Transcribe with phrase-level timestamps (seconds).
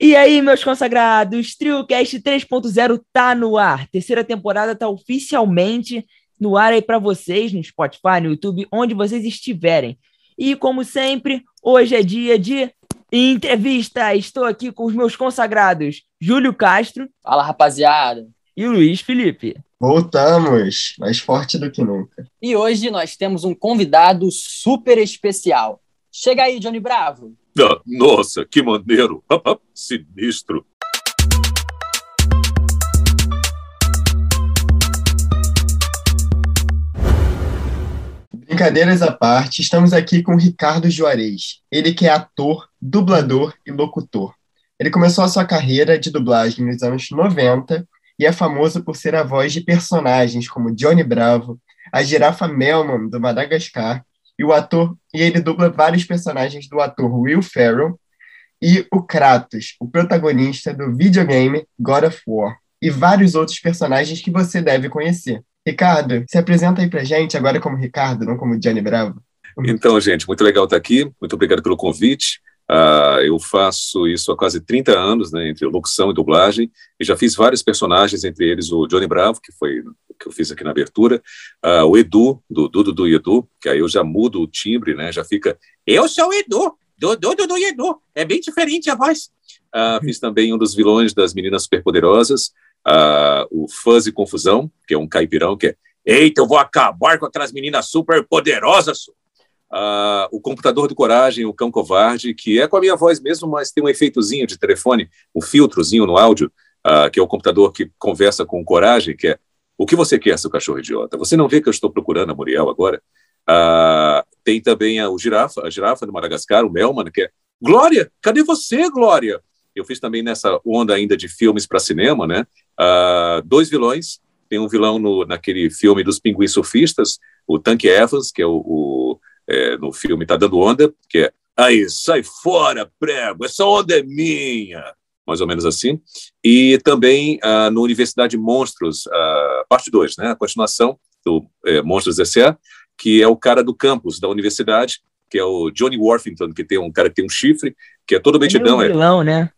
[0.00, 3.88] E aí, meus consagrados, TrioCast 3.0 tá no ar.
[3.88, 6.06] Terceira temporada tá oficialmente
[6.38, 9.98] no ar aí para vocês, no Spotify, no YouTube, onde vocês estiverem.
[10.38, 12.70] E como sempre, hoje é dia de
[13.10, 14.14] entrevista.
[14.14, 17.08] Estou aqui com os meus consagrados, Júlio Castro.
[17.20, 18.24] Fala, rapaziada.
[18.56, 19.56] E o Luiz Felipe.
[19.80, 22.24] Voltamos, mais forte do que nunca.
[22.40, 25.80] E hoje nós temos um convidado super especial.
[26.12, 27.34] Chega aí, Johnny Bravo.
[27.84, 29.24] Nossa, que maneiro!
[29.74, 30.64] Sinistro!
[38.32, 41.60] Brincadeiras à parte, estamos aqui com Ricardo Juarez.
[41.68, 44.34] Ele que é ator, dublador e locutor.
[44.78, 47.86] Ele começou a sua carreira de dublagem nos anos 90
[48.20, 51.60] e é famoso por ser a voz de personagens como Johnny Bravo,
[51.92, 54.04] a girafa Melman do Madagascar
[54.38, 57.98] e o ator e ele dubla vários personagens do ator Will Ferrell
[58.62, 64.30] e o Kratos, o protagonista do videogame God of War, e vários outros personagens que
[64.30, 65.42] você deve conhecer.
[65.66, 69.20] Ricardo, se apresenta aí pra gente, agora como Ricardo, não como Johnny Bravo.
[69.64, 72.40] Então, gente, muito legal estar aqui, muito obrigado pelo convite.
[72.70, 77.16] Uh, eu faço isso há quase 30 anos, né, entre locução e dublagem, e já
[77.16, 79.82] fiz vários personagens, entre eles o Johnny Bravo, que foi
[80.20, 81.22] que eu fiz aqui na abertura,
[81.64, 85.12] uh, o Edu, do Dudu do Edu, que aí eu já mudo o timbre, né,
[85.12, 89.30] já fica, eu sou o Edu, do Dudu do Edu, é bem diferente a voz.
[89.74, 92.52] Uh, fiz também um dos vilões das Meninas Superpoderosas,
[93.50, 97.52] o Fuzzy Confusão, que é um caipirão que é, eita, eu vou acabar com aquelas
[97.52, 99.10] meninas superpoderosas,
[100.30, 103.70] O computador do Coragem, o Cão Covarde, que é com a minha voz mesmo, mas
[103.70, 106.50] tem um efeitozinho de telefone, um filtrozinho no áudio,
[107.12, 109.38] que é o computador que conversa com o Coragem, que é
[109.76, 111.16] o que você quer, seu cachorro idiota?
[111.18, 113.02] Você não vê que eu estou procurando a Muriel agora?
[114.42, 118.42] Tem também a, o girafa, a girafa do Madagascar, o Melman, que é Glória, cadê
[118.42, 119.42] você, Glória?
[119.74, 122.46] Eu fiz também nessa onda ainda de filmes para cinema, né?
[123.44, 124.20] dois vilões.
[124.48, 128.62] Tem um vilão no, naquele filme dos pinguins surfistas, o Tank Evans, que é o,
[128.64, 133.98] o é, no filme Tá Dando Onda, que é aí, sai fora, prego, essa onda
[133.98, 134.94] é minha,
[135.26, 136.00] mais ou menos assim.
[136.44, 142.20] E também ah, no Universidade Monstros, ah, parte 2, né, a continuação do é, Monstros
[142.20, 142.56] S.A.,
[142.96, 146.78] que é o cara do campus da universidade, que é o Johnny Worthington, que tem
[146.78, 147.76] um cara que tem um chifre,
[148.06, 148.80] que é todo metidão.
[148.80, 149.50] É um vilão, é, né?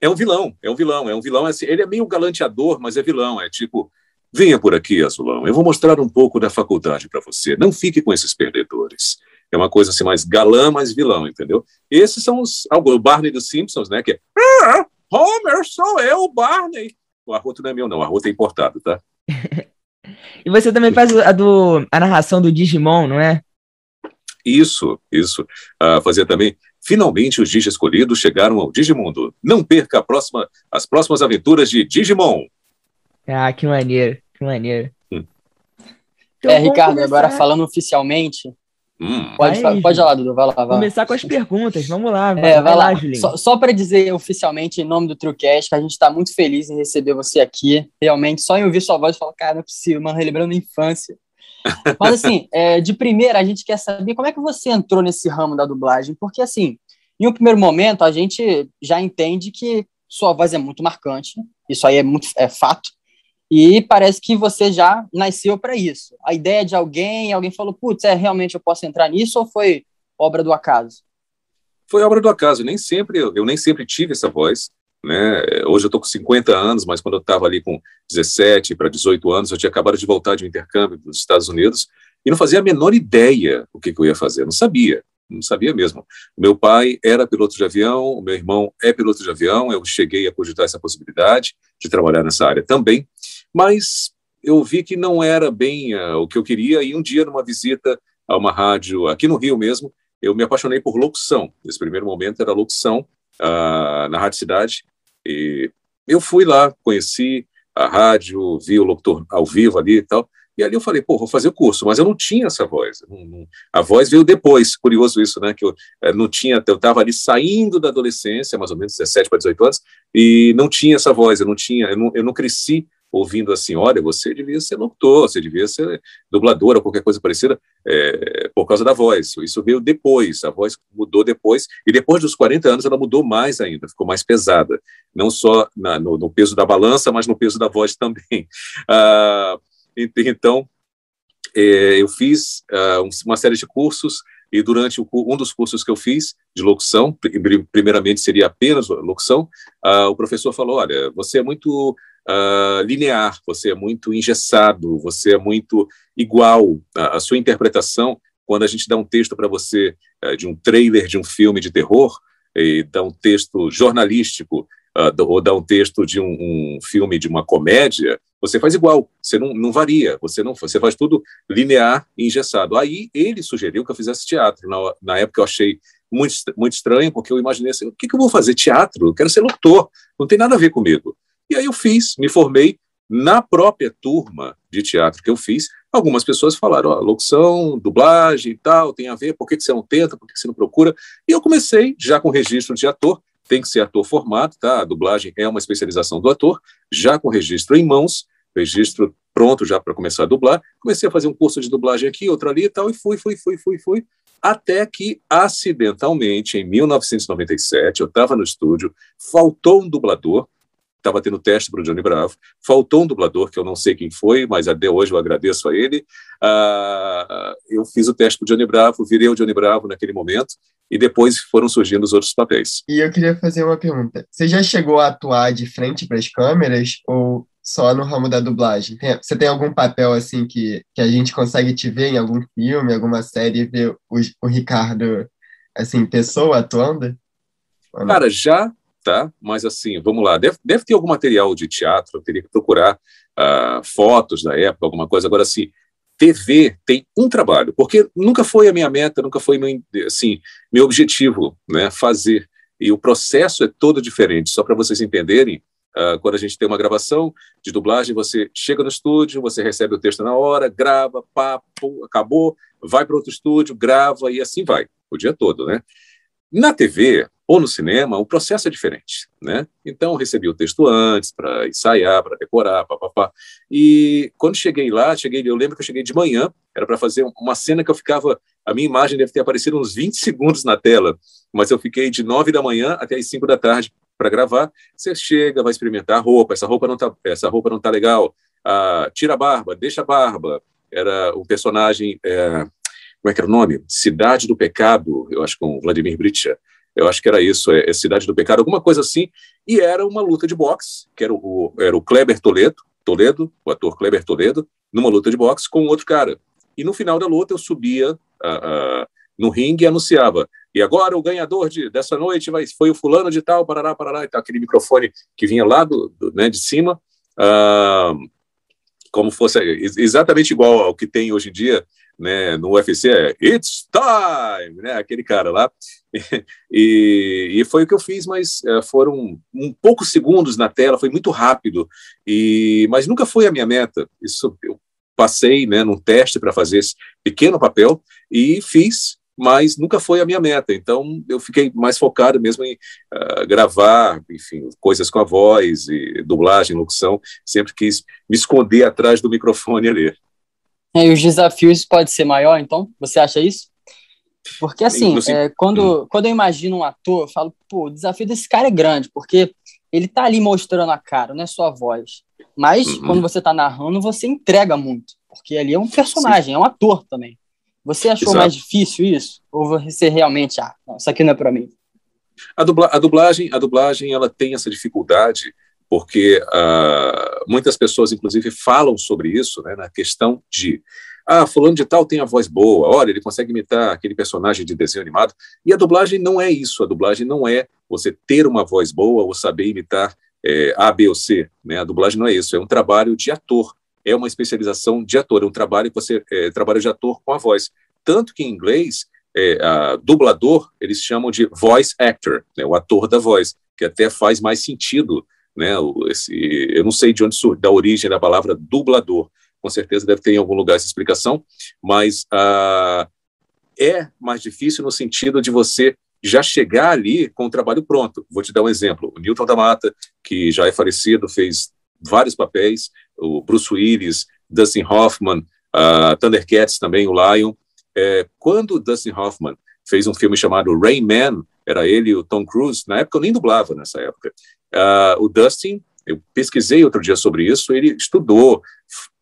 [0.00, 1.46] É um vilão, é um vilão, é um vilão.
[1.46, 3.40] Assim, ele é meio galanteador, mas é vilão.
[3.40, 3.90] É tipo,
[4.32, 7.56] venha por aqui, Azulão, eu vou mostrar um pouco da faculdade para você.
[7.56, 9.18] Não fique com esses perdedores
[9.52, 11.64] é uma coisa assim mais galã, mais vilão, entendeu?
[11.90, 12.66] Esses são os.
[12.72, 14.02] O Barney dos Simpsons, né?
[14.02, 14.20] Que é.
[14.64, 16.96] Ah, Homer, sou eu, Barney.
[17.26, 17.98] O arroto não é meu, não.
[17.98, 18.98] O arroto é importado, tá?
[20.44, 23.42] e você também faz a, do, a narração do Digimon, não é?
[24.44, 25.42] Isso, isso.
[25.80, 26.56] Uh, fazia também.
[26.84, 29.32] Finalmente os Digi escolhidos chegaram ao Digimundo.
[29.42, 32.46] Não perca próxima, as próximas aventuras de Digimon.
[33.26, 34.90] Ah, que maneiro, que maneiro.
[35.12, 35.24] Hum.
[36.38, 37.04] Então, é, Ricardo, começar...
[37.04, 38.52] agora falando oficialmente,
[39.02, 39.34] Hum.
[39.36, 40.52] Pode, pode ir lá, Dudu, vai lá.
[40.52, 40.66] Vai.
[40.68, 42.32] Começar com as perguntas, vamos lá.
[42.34, 45.74] Vai, é, vai, lá, lá Só, só para dizer oficialmente, em nome do TrueCast, que
[45.74, 47.88] a gente está muito feliz em receber você aqui.
[48.00, 50.56] Realmente, só em ouvir sua voz, eu falo, cara, não é possível, mano, relembrando a
[50.56, 51.16] infância.
[51.98, 55.28] Mas, assim, é, de primeira, a gente quer saber como é que você entrou nesse
[55.28, 56.76] ramo da dublagem, porque, assim,
[57.18, 61.34] em um primeiro momento, a gente já entende que sua voz é muito marcante,
[61.68, 62.90] isso aí é muito é fato,
[63.54, 66.16] e parece que você já nasceu para isso.
[66.24, 69.84] A ideia de alguém, alguém falou, putz, é, realmente eu posso entrar nisso ou foi
[70.18, 71.02] obra do acaso?
[71.86, 72.64] Foi obra do acaso.
[72.64, 74.70] Nem sempre, eu nem sempre tive essa voz.
[75.04, 75.42] Né?
[75.66, 77.78] Hoje eu estou com 50 anos, mas quando eu estava ali com
[78.10, 81.88] 17 para 18 anos, eu tinha acabado de voltar de um intercâmbio dos Estados Unidos
[82.24, 85.42] e não fazia a menor ideia o que, que eu ia fazer, não sabia, não
[85.42, 86.06] sabia mesmo.
[86.38, 90.32] Meu pai era piloto de avião, meu irmão é piloto de avião, eu cheguei a
[90.32, 93.06] cogitar essa possibilidade de trabalhar nessa área também,
[93.52, 97.24] mas eu vi que não era bem uh, o que eu queria, e um dia,
[97.24, 101.52] numa visita a uma rádio aqui no Rio mesmo, eu me apaixonei por locução.
[101.64, 103.06] Nesse primeiro momento era locução
[103.40, 104.84] uh, na Rádio Cidade,
[105.26, 105.70] e
[106.06, 110.62] eu fui lá, conheci a rádio, vi o locutor ao vivo ali e tal, e
[110.62, 112.98] ali eu falei, pô, vou fazer o curso, mas eu não tinha essa voz.
[113.72, 115.54] A voz veio depois, curioso isso, né?
[115.54, 119.30] Que eu é, não tinha, eu estava ali saindo da adolescência, mais ou menos 17
[119.30, 119.80] para 18 anos,
[120.14, 123.76] e não tinha essa voz, eu não tinha, eu não, eu não cresci ouvindo assim,
[123.76, 126.00] olha, você devia ser locutor, você devia ser
[126.30, 129.34] dublador ou qualquer coisa parecida, é, por causa da voz.
[129.36, 133.60] Isso veio depois, a voz mudou depois, e depois dos 40 anos ela mudou mais
[133.60, 134.80] ainda, ficou mais pesada,
[135.14, 138.48] não só na, no, no, peso da balança, mas no peso da voz também.
[138.88, 139.58] Ah,
[139.96, 140.68] então,
[141.54, 144.22] é, eu fiz uh, uma série de cursos,
[144.52, 147.16] e durante um dos cursos que eu fiz de locução,
[147.72, 149.48] primeiramente seria apenas locução,
[149.84, 151.96] uh, o professor falou: olha, você é muito
[152.28, 156.78] uh, linear, você é muito engessado, você é muito igual.
[156.94, 160.54] A, a sua interpretação, quando a gente dá um texto para você uh, de um
[160.54, 162.20] trailer de um filme de terror,
[162.54, 164.68] e dá um texto jornalístico,
[165.18, 169.38] ou dá um texto de um, um filme de uma comédia, você faz igual, você
[169.38, 172.76] não, não varia, você não você faz tudo linear e engessado.
[172.76, 174.68] Aí ele sugeriu que eu fizesse teatro.
[174.68, 175.78] Na, na época eu achei
[176.10, 178.54] muito, muito estranho, porque eu imaginei assim, o que, que eu vou fazer?
[178.54, 179.06] Teatro?
[179.06, 181.16] Eu quero ser locutor, não tem nada a ver comigo.
[181.48, 182.78] E aí eu fiz, me formei
[183.08, 185.68] na própria turma de teatro que eu fiz.
[185.92, 189.72] Algumas pessoas falaram, ó, locução, dublagem e tal, tem a ver, por que, que você
[189.72, 190.94] não tenta, por que, que você não procura?
[191.28, 194.80] E eu comecei já com registro de ator, tem que ser ator formado, tá?
[194.80, 196.58] A dublagem é uma especialização do ator,
[196.90, 198.26] já com registro em mãos,
[198.56, 200.60] registro pronto já para começar a dublar.
[200.80, 203.36] Comecei a fazer um curso de dublagem aqui, outro ali e tal, e fui, fui,
[203.36, 204.04] fui, fui, fui,
[204.42, 208.92] até que, acidentalmente, em 1997, eu estava no estúdio,
[209.30, 210.48] faltou um dublador,
[210.96, 212.34] estava tendo teste para o Johnny Bravo,
[212.64, 215.76] faltou um dublador, que eu não sei quem foi, mas até hoje eu agradeço a
[215.76, 216.04] ele.
[216.42, 220.54] Uh, eu fiz o teste para o Johnny Bravo, virei o Johnny Bravo naquele momento,
[220.90, 222.82] e depois foram surgindo os outros papéis.
[222.88, 224.26] E eu queria fazer uma pergunta.
[224.30, 228.40] Você já chegou a atuar de frente para as câmeras ou só no ramo da
[228.40, 228.96] dublagem?
[228.96, 232.40] Tem, você tem algum papel assim que, que a gente consegue te ver em algum
[232.54, 235.28] filme, alguma série ver o, o Ricardo
[235.76, 237.16] assim, pessoa atuando?
[238.06, 238.72] Cara, já
[239.02, 239.32] tá?
[239.40, 242.98] Mas assim, vamos lá, deve, deve ter algum material de teatro, eu teria que procurar
[243.38, 245.26] uh, fotos da época, alguma coisa.
[245.26, 245.70] Agora, assim,
[246.16, 250.40] TV tem um trabalho, porque nunca foi a minha meta, nunca foi meu, assim,
[250.72, 252.48] meu objetivo, né, fazer.
[252.80, 255.62] E o processo é todo diferente, só para vocês entenderem,
[255.96, 259.94] uh, quando a gente tem uma gravação de dublagem, você chega no estúdio, você recebe
[259.94, 264.86] o texto na hora, grava, papo, acabou, vai para outro estúdio, grava e assim vai,
[265.10, 265.82] o dia todo, né?
[266.50, 269.66] Na TV, ou no cinema, o processo é diferente, né?
[269.84, 273.32] Então, recebi o texto antes para ensaiar, para decorar, papapá.
[273.70, 277.24] E quando cheguei lá, cheguei, eu lembro que eu cheguei de manhã, era para fazer
[277.38, 280.76] uma cena que eu ficava, a minha imagem deve ter aparecido uns 20 segundos na
[280.76, 281.18] tela,
[281.52, 283.92] mas eu fiquei de 9 da manhã até as 5 da tarde
[284.22, 284.72] para gravar.
[284.96, 288.34] Você chega, vai experimentar a roupa, essa roupa não tá, essa roupa não tá legal.
[288.64, 290.62] Ah, tira a barba, deixa a barba.
[290.92, 292.64] Era um personagem, é,
[293.20, 293.82] como é que era o nome?
[293.88, 296.56] Cidade do Pecado, eu acho com Vladimir Britcha
[296.94, 299.30] eu acho que era isso, é, é, Cidade do Pecado, alguma coisa assim,
[299.66, 303.70] e era uma luta de boxe, que era o, era o Kleber Toledo, Toledo, o
[303.70, 306.38] ator Kleber Toledo, numa luta de boxe com outro cara.
[306.76, 309.06] E no final da luta eu subia uh, uh,
[309.38, 313.30] no ringue e anunciava, e agora o ganhador de, dessa noite vai, foi o fulano
[313.30, 316.58] de tal, parará, parará, e tal, aquele microfone que vinha lá do, do né, de
[316.58, 317.00] cima,
[319.10, 319.58] como fosse
[319.98, 321.84] exatamente igual ao que tem hoje em dia
[322.18, 325.70] né, no UFC é It's time, né, aquele cara lá.
[326.70, 330.98] e, e foi o que eu fiz, mas é, foram um poucos segundos na tela,
[330.98, 331.88] foi muito rápido,
[332.26, 334.08] e mas nunca foi a minha meta.
[334.22, 334.80] Isso eu
[335.16, 340.26] passei, né, num teste para fazer esse pequeno papel e fiz, mas nunca foi a
[340.26, 340.72] minha meta.
[340.72, 342.74] Então eu fiquei mais focado mesmo em
[343.14, 347.20] uh, gravar, enfim, coisas com a voz e dublagem, locução.
[347.44, 350.14] Sempre quis me esconder atrás do microfone ali.
[350.94, 352.90] É, e os desafios podem ser maior, então?
[353.00, 353.72] Você acha isso?
[354.58, 356.06] Porque, assim, é, quando, hum.
[356.10, 359.54] quando eu imagino um ator, eu falo, pô, o desafio desse cara é grande, porque
[359.90, 362.22] ele tá ali mostrando a cara, não é só a voz.
[362.56, 363.06] Mas, uhum.
[363.06, 366.54] quando você tá narrando, você entrega muito, porque ali é um personagem, Sim.
[366.54, 367.38] é um ator também.
[367.84, 368.38] Você achou Exato.
[368.38, 369.40] mais difícil isso?
[369.50, 371.68] Ou você realmente, ah, não, isso aqui não é para mim?
[372.56, 375.52] A, dubla, a, dublagem, a dublagem, ela tem essa dificuldade
[375.92, 380.82] porque uh, muitas pessoas, inclusive, falam sobre isso, né, na questão de
[381.26, 384.74] ah, fulano de tal tem a voz boa, olha, ele consegue imitar aquele personagem de
[384.74, 385.34] desenho animado.
[385.64, 389.22] E a dublagem não é isso, a dublagem não é você ter uma voz boa
[389.22, 391.50] ou saber imitar é, A, B ou C.
[391.62, 391.78] Né?
[391.78, 393.74] A dublagem não é isso, é um trabalho de ator,
[394.04, 397.32] é uma especialização de ator, é um trabalho que você é, trabalha de ator com
[397.32, 397.70] a voz.
[398.04, 399.06] Tanto que em inglês,
[399.36, 404.10] é, a, dublador, eles chamam de voice actor, né, o ator da voz, que até
[404.10, 405.74] faz mais sentido né?
[406.08, 406.34] Esse,
[406.70, 409.30] eu não sei de onde surge, da origem da palavra dublador.
[409.60, 411.44] Com certeza deve ter em algum lugar essa explicação,
[411.80, 413.08] mas ah,
[413.78, 418.26] é mais difícil no sentido de você já chegar ali com o trabalho pronto.
[418.30, 419.12] Vou te dar um exemplo.
[419.16, 422.90] O Newton da Mata, que já é falecido, fez vários papéis.
[423.16, 425.38] O Bruce Willis, Dustin Hoffman,
[425.74, 427.52] uh, Thundercats também, o Lion.
[427.96, 429.56] É, quando Dustin Hoffman
[429.86, 433.22] fez um filme chamado Rain Man, era ele e o Tom Cruise, na época eu
[433.22, 434.32] nem dublava nessa época,
[434.74, 438.62] Uh, o Dustin, eu pesquisei outro dia sobre isso, ele estudou,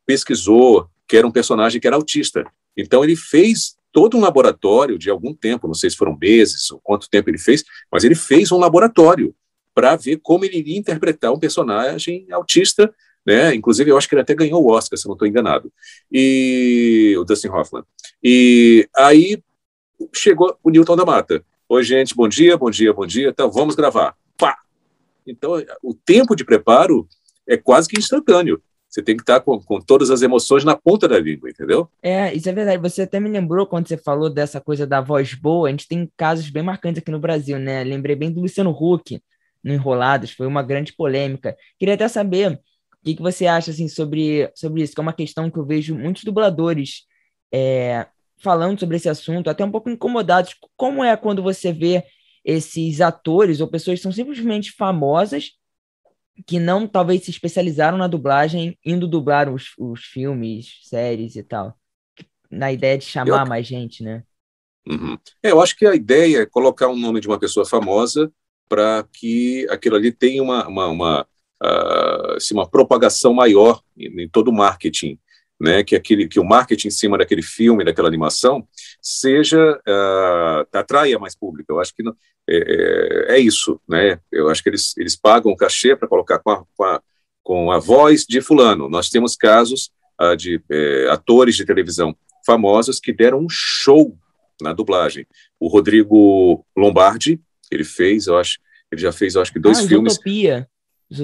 [0.06, 2.44] pesquisou, que era um personagem que era autista.
[2.76, 6.80] Então ele fez todo um laboratório de algum tempo, não sei se foram meses ou
[6.80, 9.34] quanto tempo ele fez, mas ele fez um laboratório
[9.74, 12.92] para ver como ele iria interpretar um personagem autista,
[13.24, 13.54] né?
[13.54, 15.72] Inclusive, eu acho que ele até ganhou o Oscar, se não estou enganado.
[16.10, 17.84] E o Dustin Hoffman.
[18.22, 19.42] E aí
[20.12, 21.44] chegou o Newton da Mata.
[21.68, 23.28] Oi, gente, bom dia, bom dia, bom dia.
[23.28, 24.16] Então, vamos gravar.
[24.36, 24.58] Pá!
[25.26, 27.06] Então, o tempo de preparo
[27.46, 28.60] é quase que instantâneo.
[28.88, 31.88] Você tem que estar com, com todas as emoções na ponta da língua, entendeu?
[32.02, 32.82] É, isso é verdade.
[32.82, 35.68] Você até me lembrou quando você falou dessa coisa da voz boa.
[35.68, 37.84] A gente tem casos bem marcantes aqui no Brasil, né?
[37.84, 39.22] Lembrei bem do Luciano Huck
[39.62, 41.56] no Enrolados, foi uma grande polêmica.
[41.78, 45.12] Queria até saber o que, que você acha assim, sobre, sobre isso, que é uma
[45.12, 47.06] questão que eu vejo muitos dubladores
[47.52, 48.06] é,
[48.38, 50.54] falando sobre esse assunto, até um pouco incomodados.
[50.76, 52.04] Como é quando você vê
[52.44, 55.52] esses atores ou pessoas que são simplesmente famosas
[56.46, 61.76] que não talvez se especializaram na dublagem, indo dublar os, os filmes, séries e tal.
[62.50, 63.48] Na ideia de chamar eu...
[63.48, 64.22] mais gente, né?
[64.86, 65.18] Uhum.
[65.42, 68.32] É, eu acho que a ideia é colocar o nome de uma pessoa famosa
[68.70, 71.26] para que aquilo ali tenha uma, uma, uma,
[71.60, 75.18] uh, assim, uma propagação maior em, em, todo o marketing.
[75.62, 78.66] Né, que aquele que o marketing em cima daquele filme, daquela animação,
[79.02, 81.70] seja uh, atraia mais público.
[81.70, 82.16] Eu acho que não,
[82.48, 84.18] é, é, é, isso, né?
[84.32, 87.02] Eu acho que eles, eles pagam cachê para colocar com a, com, a,
[87.42, 88.88] com a voz de fulano.
[88.88, 94.16] Nós temos casos uh, de é, atores de televisão famosos que deram um show
[94.62, 95.26] na dublagem.
[95.58, 97.38] O Rodrigo Lombardi,
[97.70, 98.58] ele fez, eu acho,
[98.90, 100.14] ele já fez, eu acho que dois ah, filmes.
[100.14, 100.68] Utopia.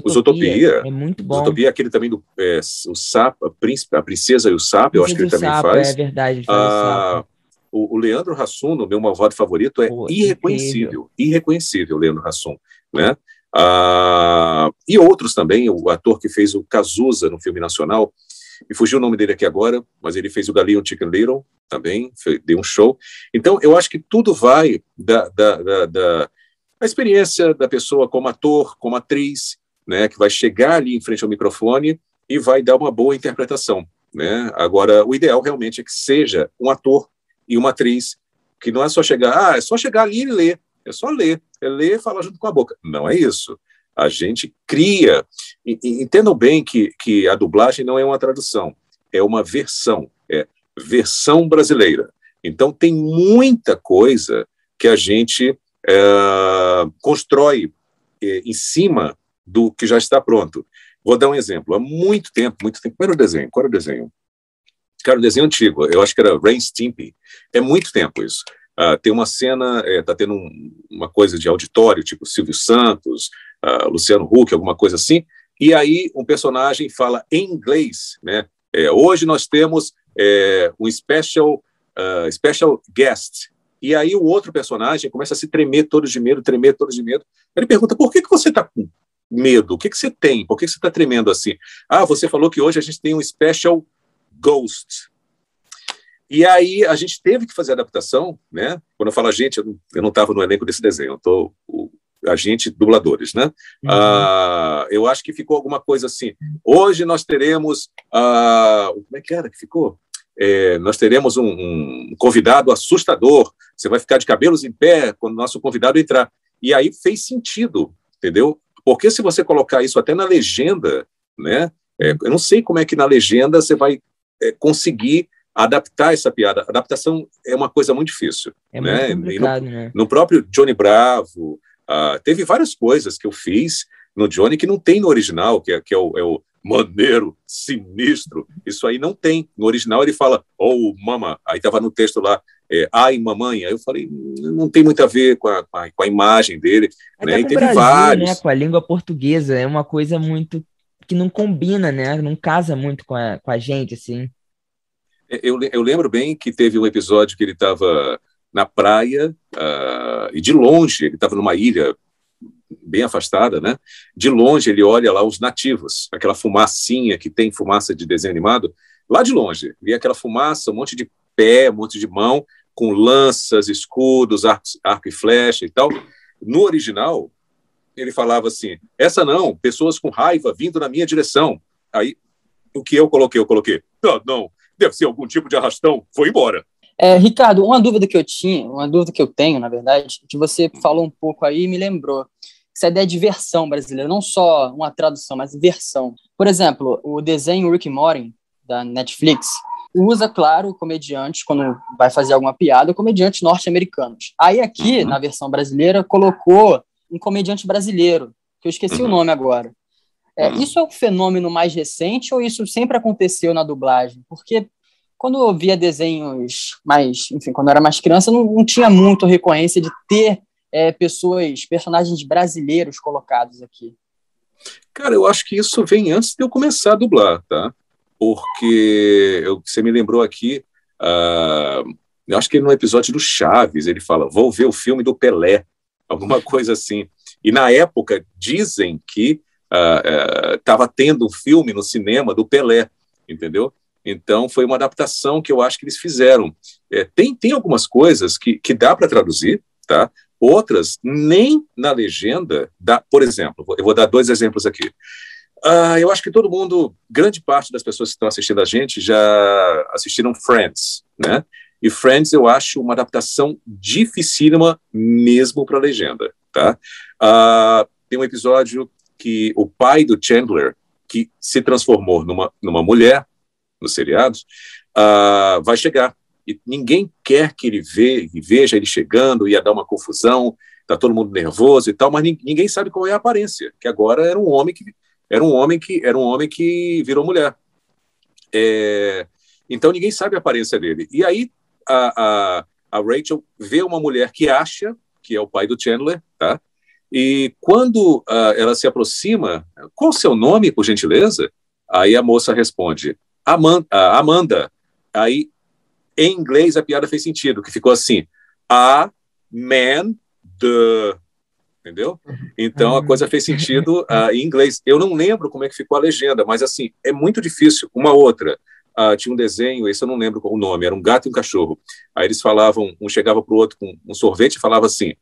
[0.05, 0.83] Utopia.
[0.85, 1.41] É muito bom.
[1.41, 5.05] Utopia, aquele também do é, o sapo, a, príncipe, a princesa e o sapo, eu
[5.05, 5.89] acho que ele também sapo, faz.
[5.89, 7.25] É verdade, faz ah,
[7.71, 12.57] o, o Leandro Hassum, meu malvado favorito, é Pô, irreconhecível, irreconhecível, Leandro Hassum,
[12.93, 13.17] né?
[13.55, 18.13] Ah, e outros também, o ator que fez o Cazuza no filme nacional,
[18.69, 22.11] me fugiu o nome dele aqui agora, mas ele fez o Galinho Chicken Little também,
[22.17, 22.99] foi, deu um show.
[23.33, 26.31] Então, eu acho que tudo vai da, da, da, da
[26.85, 29.57] experiência da pessoa como ator, como atriz,
[29.87, 33.87] né, que vai chegar ali em frente ao microfone e vai dar uma boa interpretação.
[34.13, 34.51] Né?
[34.55, 37.09] Agora, o ideal realmente é que seja um ator
[37.49, 38.17] e uma atriz,
[38.61, 41.41] que não é só chegar, ah, é só chegar ali e ler, é só ler,
[41.61, 42.77] é ler e falar junto com a boca.
[42.83, 43.59] Não é isso.
[43.95, 45.25] A gente cria.
[45.65, 48.75] E, e, entendam bem que, que a dublagem não é uma tradução,
[49.13, 50.47] é uma versão, é
[50.79, 52.13] versão brasileira.
[52.43, 54.47] Então, tem muita coisa
[54.79, 55.95] que a gente é,
[57.01, 57.73] constrói
[58.23, 59.17] é, em cima
[59.47, 60.67] do que já está pronto.
[61.05, 61.75] Vou dar um exemplo.
[61.75, 62.97] Há muito tempo, muito tempo.
[62.97, 63.49] Qual era o desenho?
[63.51, 64.13] Qual era o desenho?
[65.05, 67.15] Cara, o desenho antigo, eu acho que era Rain Stimpy.
[67.53, 68.43] É muito tempo isso.
[68.79, 72.53] Uh, tem uma cena, está é, tá tendo um, uma coisa de auditório, tipo Silvio
[72.53, 73.31] Santos,
[73.65, 75.25] uh, Luciano Huck, alguma coisa assim,
[75.59, 78.47] e aí um personagem fala em inglês, né?
[78.75, 81.63] É, hoje nós temos é, um special,
[81.99, 83.49] uh, special guest.
[83.81, 87.03] E aí o outro personagem começa a se tremer todo de medo, tremer todo de
[87.03, 87.25] medo.
[87.55, 88.89] Ele pergunta, por que, que você está com
[89.31, 89.75] medo?
[89.75, 90.47] O que, que você tem?
[90.47, 91.55] Por que, que você está tremendo assim?
[91.89, 93.85] Ah, você falou que hoje a gente tem um special
[94.39, 95.09] Ghost.
[96.29, 98.81] E aí a gente teve que fazer adaptação, né?
[98.97, 101.91] Quando eu falo a gente, eu não estava no elenco desse desenho, eu tô o,
[102.27, 103.53] a gente dubladores, né?
[103.85, 103.91] Uhum.
[103.91, 106.35] Uh, eu acho que ficou alguma coisa assim.
[106.65, 109.99] Hoje nós teremos, uh, como é que era que ficou?
[110.39, 113.53] É, nós teremos um, um, convidado assustador.
[113.77, 116.31] Você vai ficar de cabelos em pé quando o nosso convidado entrar.
[116.63, 118.59] E aí fez sentido, entendeu?
[118.85, 121.07] Porque se você colocar isso até na legenda,
[121.39, 121.71] né?
[122.01, 124.01] É, eu não sei como é que na legenda você vai
[124.43, 126.65] é, conseguir adaptar essa piada.
[126.69, 128.53] Adaptação é uma coisa muito difícil.
[128.73, 129.15] É né?
[129.15, 129.91] muito no, né?
[129.95, 134.79] No próprio Johnny Bravo, uh, teve várias coisas que eu fiz no Johnny que não
[134.79, 138.47] tem no original, que é, que é, o, é o maneiro, sinistro.
[138.67, 139.49] Isso aí não tem.
[139.57, 141.41] No original ele fala, oh, mama.
[141.47, 143.65] Aí estava no texto lá, é, ai, mamãe.
[143.65, 146.59] Aí eu falei, não tem muito a ver com a, com a, com a imagem
[146.59, 146.89] dele.
[147.19, 147.41] Até né?
[147.41, 148.29] E teve Brasil, vários.
[148.29, 148.35] Né?
[148.37, 149.57] Com a língua portuguesa.
[149.57, 150.65] É uma coisa muito
[151.07, 152.21] que não combina, né?
[152.21, 154.29] Não casa muito com a, com a gente, assim.
[155.29, 158.21] É, eu, eu lembro bem que teve um episódio que ele estava
[158.53, 161.95] na praia uh, e de longe, ele estava numa ilha
[162.83, 163.77] bem afastada, né?
[164.17, 168.75] De longe ele olha lá os nativos, aquela fumacinha que tem fumaça de desenho animado,
[169.09, 172.93] lá de longe, via aquela fumaça, um monte de pé, um monte de mão, com
[172.93, 175.89] lanças, escudos, arco, e flecha e tal.
[176.43, 177.31] No original,
[177.97, 181.61] ele falava assim: essa não, pessoas com raiva vindo na minha direção.
[181.93, 182.17] Aí,
[182.75, 183.41] o que eu coloquei?
[183.41, 186.65] Eu coloquei: não, não, deve ser algum tipo de arrastão, foi embora.
[186.99, 190.39] É, Ricardo, uma dúvida que eu tinha, uma dúvida que eu tenho, na verdade, que
[190.39, 192.27] você falou um pouco aí e me lembrou.
[192.75, 196.15] Essa ideia de versão brasileira, não só uma tradução, mas versão.
[196.37, 199.49] Por exemplo, o desenho Rick Morty, da Netflix,
[199.97, 204.35] usa, claro, comediantes, quando vai fazer alguma piada, comediantes norte-americanos.
[204.39, 205.09] Aí aqui, uhum.
[205.09, 209.09] na versão brasileira, colocou um comediante brasileiro, que eu esqueci uhum.
[209.09, 209.73] o nome agora.
[210.37, 210.63] É, uhum.
[210.63, 214.23] Isso é um fenômeno mais recente ou isso sempre aconteceu na dublagem?
[214.29, 214.69] Porque
[215.17, 219.25] quando eu via desenhos mais, enfim, quando eu era mais criança, não, não tinha muito
[219.25, 223.95] recorrência de ter é, pessoas, personagens brasileiros colocados aqui.
[224.93, 227.73] Cara, eu acho que isso vem antes de eu começar a dublar, tá?
[228.19, 230.65] Porque eu, você me lembrou aqui,
[231.01, 231.89] uh,
[232.27, 235.65] eu acho que no episódio do Chaves ele fala: vou ver o filme do Pelé,
[236.09, 237.09] alguma coisa assim.
[237.43, 239.41] E na época dizem que
[240.57, 242.89] estava uh, uh, tendo um filme no cinema do Pelé,
[243.29, 243.73] entendeu?
[244.05, 246.55] Então foi uma adaptação que eu acho que eles fizeram.
[246.91, 250.11] É, tem, tem algumas coisas que, que dá para traduzir, tá?
[250.39, 254.93] Outras, nem na legenda, dá, por exemplo, eu vou dar dois exemplos aqui.
[255.65, 259.01] Uh, eu acho que todo mundo, grande parte das pessoas que estão assistindo a gente
[259.01, 261.45] já assistiram Friends, né?
[261.83, 266.79] E Friends eu acho uma adaptação dificílima mesmo para a legenda, tá?
[267.23, 270.77] Uh, tem um episódio que o pai do Chandler,
[271.09, 273.27] que se transformou numa, numa mulher
[273.81, 274.47] nos seriados,
[274.97, 276.15] uh, vai chegar
[276.47, 281.15] e ninguém quer que ele ve, veja ele chegando, ia dar uma confusão, tá todo
[281.15, 284.49] mundo nervoso e tal, mas ninguém sabe qual é a aparência, que agora era um
[284.49, 284.85] homem que
[285.31, 287.55] era um homem que era um homem que virou mulher.
[288.53, 289.27] É,
[289.69, 291.09] então ninguém sabe a aparência dele.
[291.11, 291.51] E aí
[291.89, 296.23] a, a, a, Rachel vê uma mulher que acha que é o pai do Chandler,
[296.39, 296.61] tá?
[297.11, 301.51] E quando uh, ela se aproxima, qual o seu nome, por gentileza?
[301.91, 303.87] Aí a moça responde, Amanda.
[303.91, 304.73] Amanda.
[305.13, 305.51] Aí
[306.17, 308.27] em inglês, a piada fez sentido, que ficou assim:
[308.69, 309.11] a
[309.51, 310.15] man
[310.59, 311.19] the.
[311.87, 312.19] Entendeu?
[312.59, 314.83] Então a coisa fez sentido uh, em inglês.
[314.85, 317.89] Eu não lembro como é que ficou a legenda, mas assim, é muito difícil.
[317.95, 318.59] Uma outra.
[318.99, 321.33] Uh, tinha um desenho, esse eu não lembro o nome, era um gato e um
[321.33, 321.79] cachorro.
[322.13, 325.13] Aí eles falavam, um chegava para o outro com um sorvete e falava assim: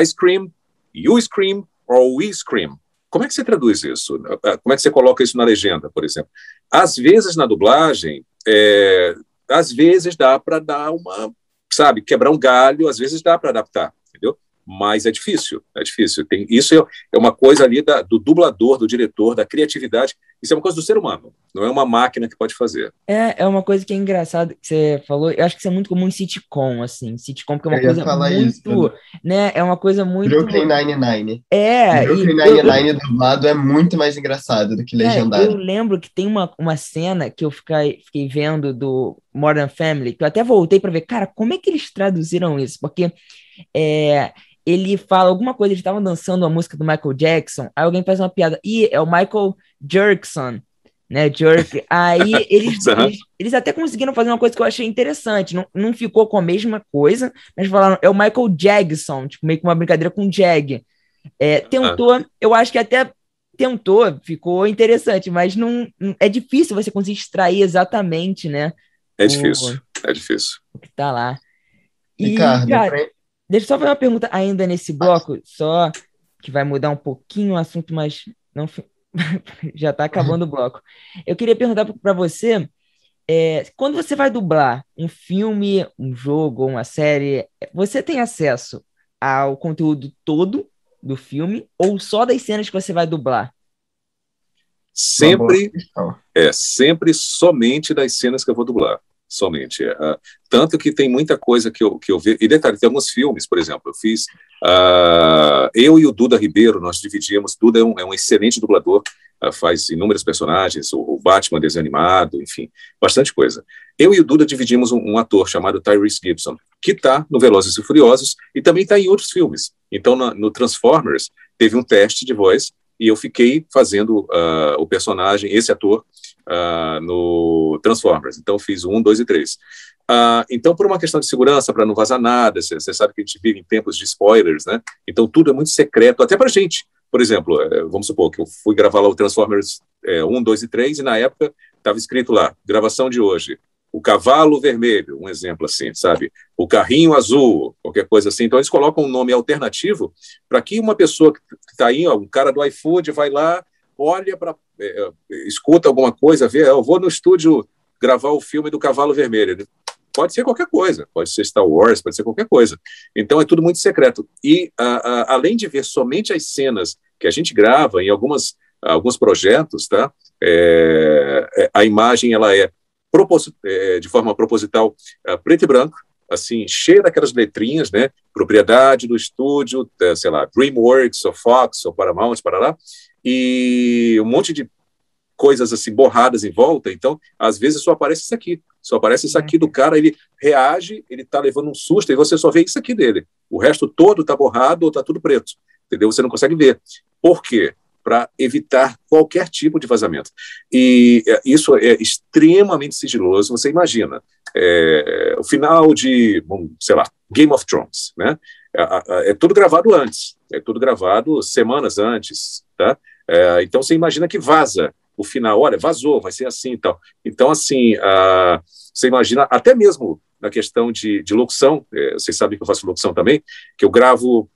[0.00, 0.50] ice cream,
[0.92, 2.76] you scream or we scream.
[3.08, 4.20] Como é que você traduz isso?
[4.42, 6.30] Ah, como é que você coloca isso na legenda, por exemplo?
[6.72, 9.14] Às vezes, na dublagem, é,
[9.48, 11.32] às vezes dá para dar uma,
[11.72, 14.36] sabe, quebrar um galho, às vezes dá para adaptar, entendeu?
[14.66, 16.24] Mas é difícil, é difícil.
[16.24, 20.14] Tem, isso é, é uma coisa ali da, do dublador, do diretor, da criatividade.
[20.42, 22.92] Isso é uma coisa do ser humano, não é uma máquina que pode fazer.
[23.06, 25.30] É, é uma coisa que é engraçada que você falou.
[25.30, 27.16] Eu acho que isso é muito comum em sitcom, assim.
[27.16, 28.48] Sitcom, que é uma coisa muito.
[28.48, 29.52] Isso, né?
[29.54, 30.30] É uma coisa muito.
[30.30, 31.44] Brooklyn Nine-Nine.
[31.48, 32.04] É.
[32.06, 35.44] Brooklyn Nine-Nine dublado é muito mais engraçado do que legendado.
[35.44, 39.68] É, eu lembro que tem uma, uma cena que eu fiquei, fiquei vendo do Modern
[39.68, 42.78] Family, que eu até voltei para ver, cara, como é que eles traduziram isso?
[42.80, 43.12] Porque.
[43.76, 44.32] É,
[44.64, 48.20] ele fala alguma coisa, eles estavam dançando a música do Michael Jackson, aí alguém faz
[48.20, 50.60] uma piada, e é o Michael Jerkson,
[51.10, 55.54] né, Jerk, aí eles, eles, eles, até conseguiram fazer uma coisa que eu achei interessante,
[55.54, 59.58] não, não ficou com a mesma coisa, mas falaram, é o Michael Jackson, tipo, meio
[59.58, 60.82] que uma brincadeira com Jag,
[61.38, 63.12] é, tentou, eu acho que até
[63.56, 65.86] tentou, ficou interessante, mas não,
[66.18, 68.72] é difícil você conseguir extrair exatamente, né,
[69.18, 70.58] é difícil, o, é difícil.
[70.72, 71.38] O que tá lá.
[72.18, 73.10] E, Ricardo, cara,
[73.52, 75.92] Deixa eu só fazer uma pergunta ainda nesse bloco, só
[76.42, 78.66] que vai mudar um pouquinho o assunto, mas não
[79.76, 80.80] já está acabando o bloco.
[81.26, 82.66] Eu queria perguntar para você,
[83.28, 88.82] é, quando você vai dublar um filme, um jogo, uma série, você tem acesso
[89.20, 90.66] ao conteúdo todo
[91.02, 93.54] do filme ou só das cenas que você vai dublar?
[94.94, 95.70] Sempre,
[96.34, 98.98] é sempre somente das cenas que eu vou dublar
[99.32, 99.84] somente.
[99.84, 100.18] Uh,
[100.48, 102.36] tanto que tem muita coisa que eu, que eu vejo.
[102.40, 104.26] E detalhe, tem alguns filmes, por exemplo, eu fiz.
[104.62, 107.56] Uh, eu e o Duda Ribeiro, nós dividimos.
[107.60, 109.02] Duda é um, é um excelente dublador,
[109.42, 113.64] uh, faz inúmeros personagens, o, o, Batman desanimado, enfim, bastante coisa.
[113.98, 117.76] Eu e o Duda dividimos um, um ator chamado Tyrese Gibson, que está no Velozes
[117.78, 119.72] e Furiosos e também está em outros filmes.
[119.90, 124.26] Então, no Transformers, teve um teste de voz e eu fiquei fazendo
[124.78, 126.04] o personagem, esse ator,
[126.48, 128.38] uh, no Transformers.
[128.38, 129.54] Então, fiz um, dois e três.
[130.10, 133.24] Uh, então, por uma questão de segurança, para não vazar nada, você sabe que a
[133.24, 134.80] gente vive em tempos de spoilers, né?
[135.08, 136.86] Então, tudo é muito secreto, até para gente.
[137.10, 140.62] Por exemplo, é, vamos supor que eu fui gravar lá o Transformers é, 1, 2
[140.62, 143.58] e 3, e na época estava escrito lá, gravação de hoje,
[143.92, 146.32] o cavalo vermelho, um exemplo assim, sabe?
[146.56, 148.44] O carrinho azul, qualquer coisa assim.
[148.44, 150.14] Então, eles colocam um nome alternativo
[150.48, 153.62] para que uma pessoa que está aí, ó, um cara do iFood, vai lá,
[153.98, 155.12] olha para é, é,
[155.46, 157.68] escuta alguma coisa, vê, eu vou no estúdio
[158.00, 159.68] gravar o filme do Cavalo Vermelho.
[160.14, 162.78] Pode ser qualquer coisa, pode ser Star Wars, pode ser qualquer coisa.
[163.14, 164.28] Então é tudo muito secreto.
[164.42, 168.56] E a, a, além de ver somente as cenas que a gente grava em algumas
[168.82, 170.12] alguns projetos, tá?
[170.42, 172.70] É, é a imagem ela é é,
[174.00, 174.94] de forma proposital
[175.26, 175.96] é, preto e branco,
[176.30, 178.10] assim, cheia daquelas letrinhas, né?
[178.32, 182.76] Propriedade do estúdio, é, sei lá, DreamWorks, ou Fox, ou Paramount, para lá,
[183.24, 184.68] e um monte de
[185.36, 186.92] coisas assim borradas em volta.
[186.92, 191.04] Então, às vezes só aparece isso aqui, só aparece isso aqui do cara, ele reage,
[191.10, 193.26] ele tá levando um susto e você só vê isso aqui dele.
[193.50, 195.52] O resto todo tá borrado ou tá tudo preto,
[195.86, 196.10] entendeu?
[196.10, 196.80] Você não consegue ver.
[197.20, 197.74] Por quê?
[198.02, 200.30] Para evitar qualquer tipo de vazamento.
[200.70, 203.56] E é, isso é extremamente sigiloso.
[203.56, 204.22] Você imagina,
[204.54, 206.44] é, o final de,
[206.80, 208.38] sei lá, Game of Thrones, né?
[208.74, 212.96] É, é, tudo gravado antes, é tudo gravado semanas antes, tá?
[213.28, 216.98] É, então você imagina que vaza o final, olha, vazou, vai ser assim e tal.
[217.24, 218.62] Então, assim, uh,
[218.94, 222.86] você imagina, até mesmo na questão de, de locução, é, vocês sabem que eu faço
[222.86, 223.42] locução também,
[223.78, 224.50] que eu gravo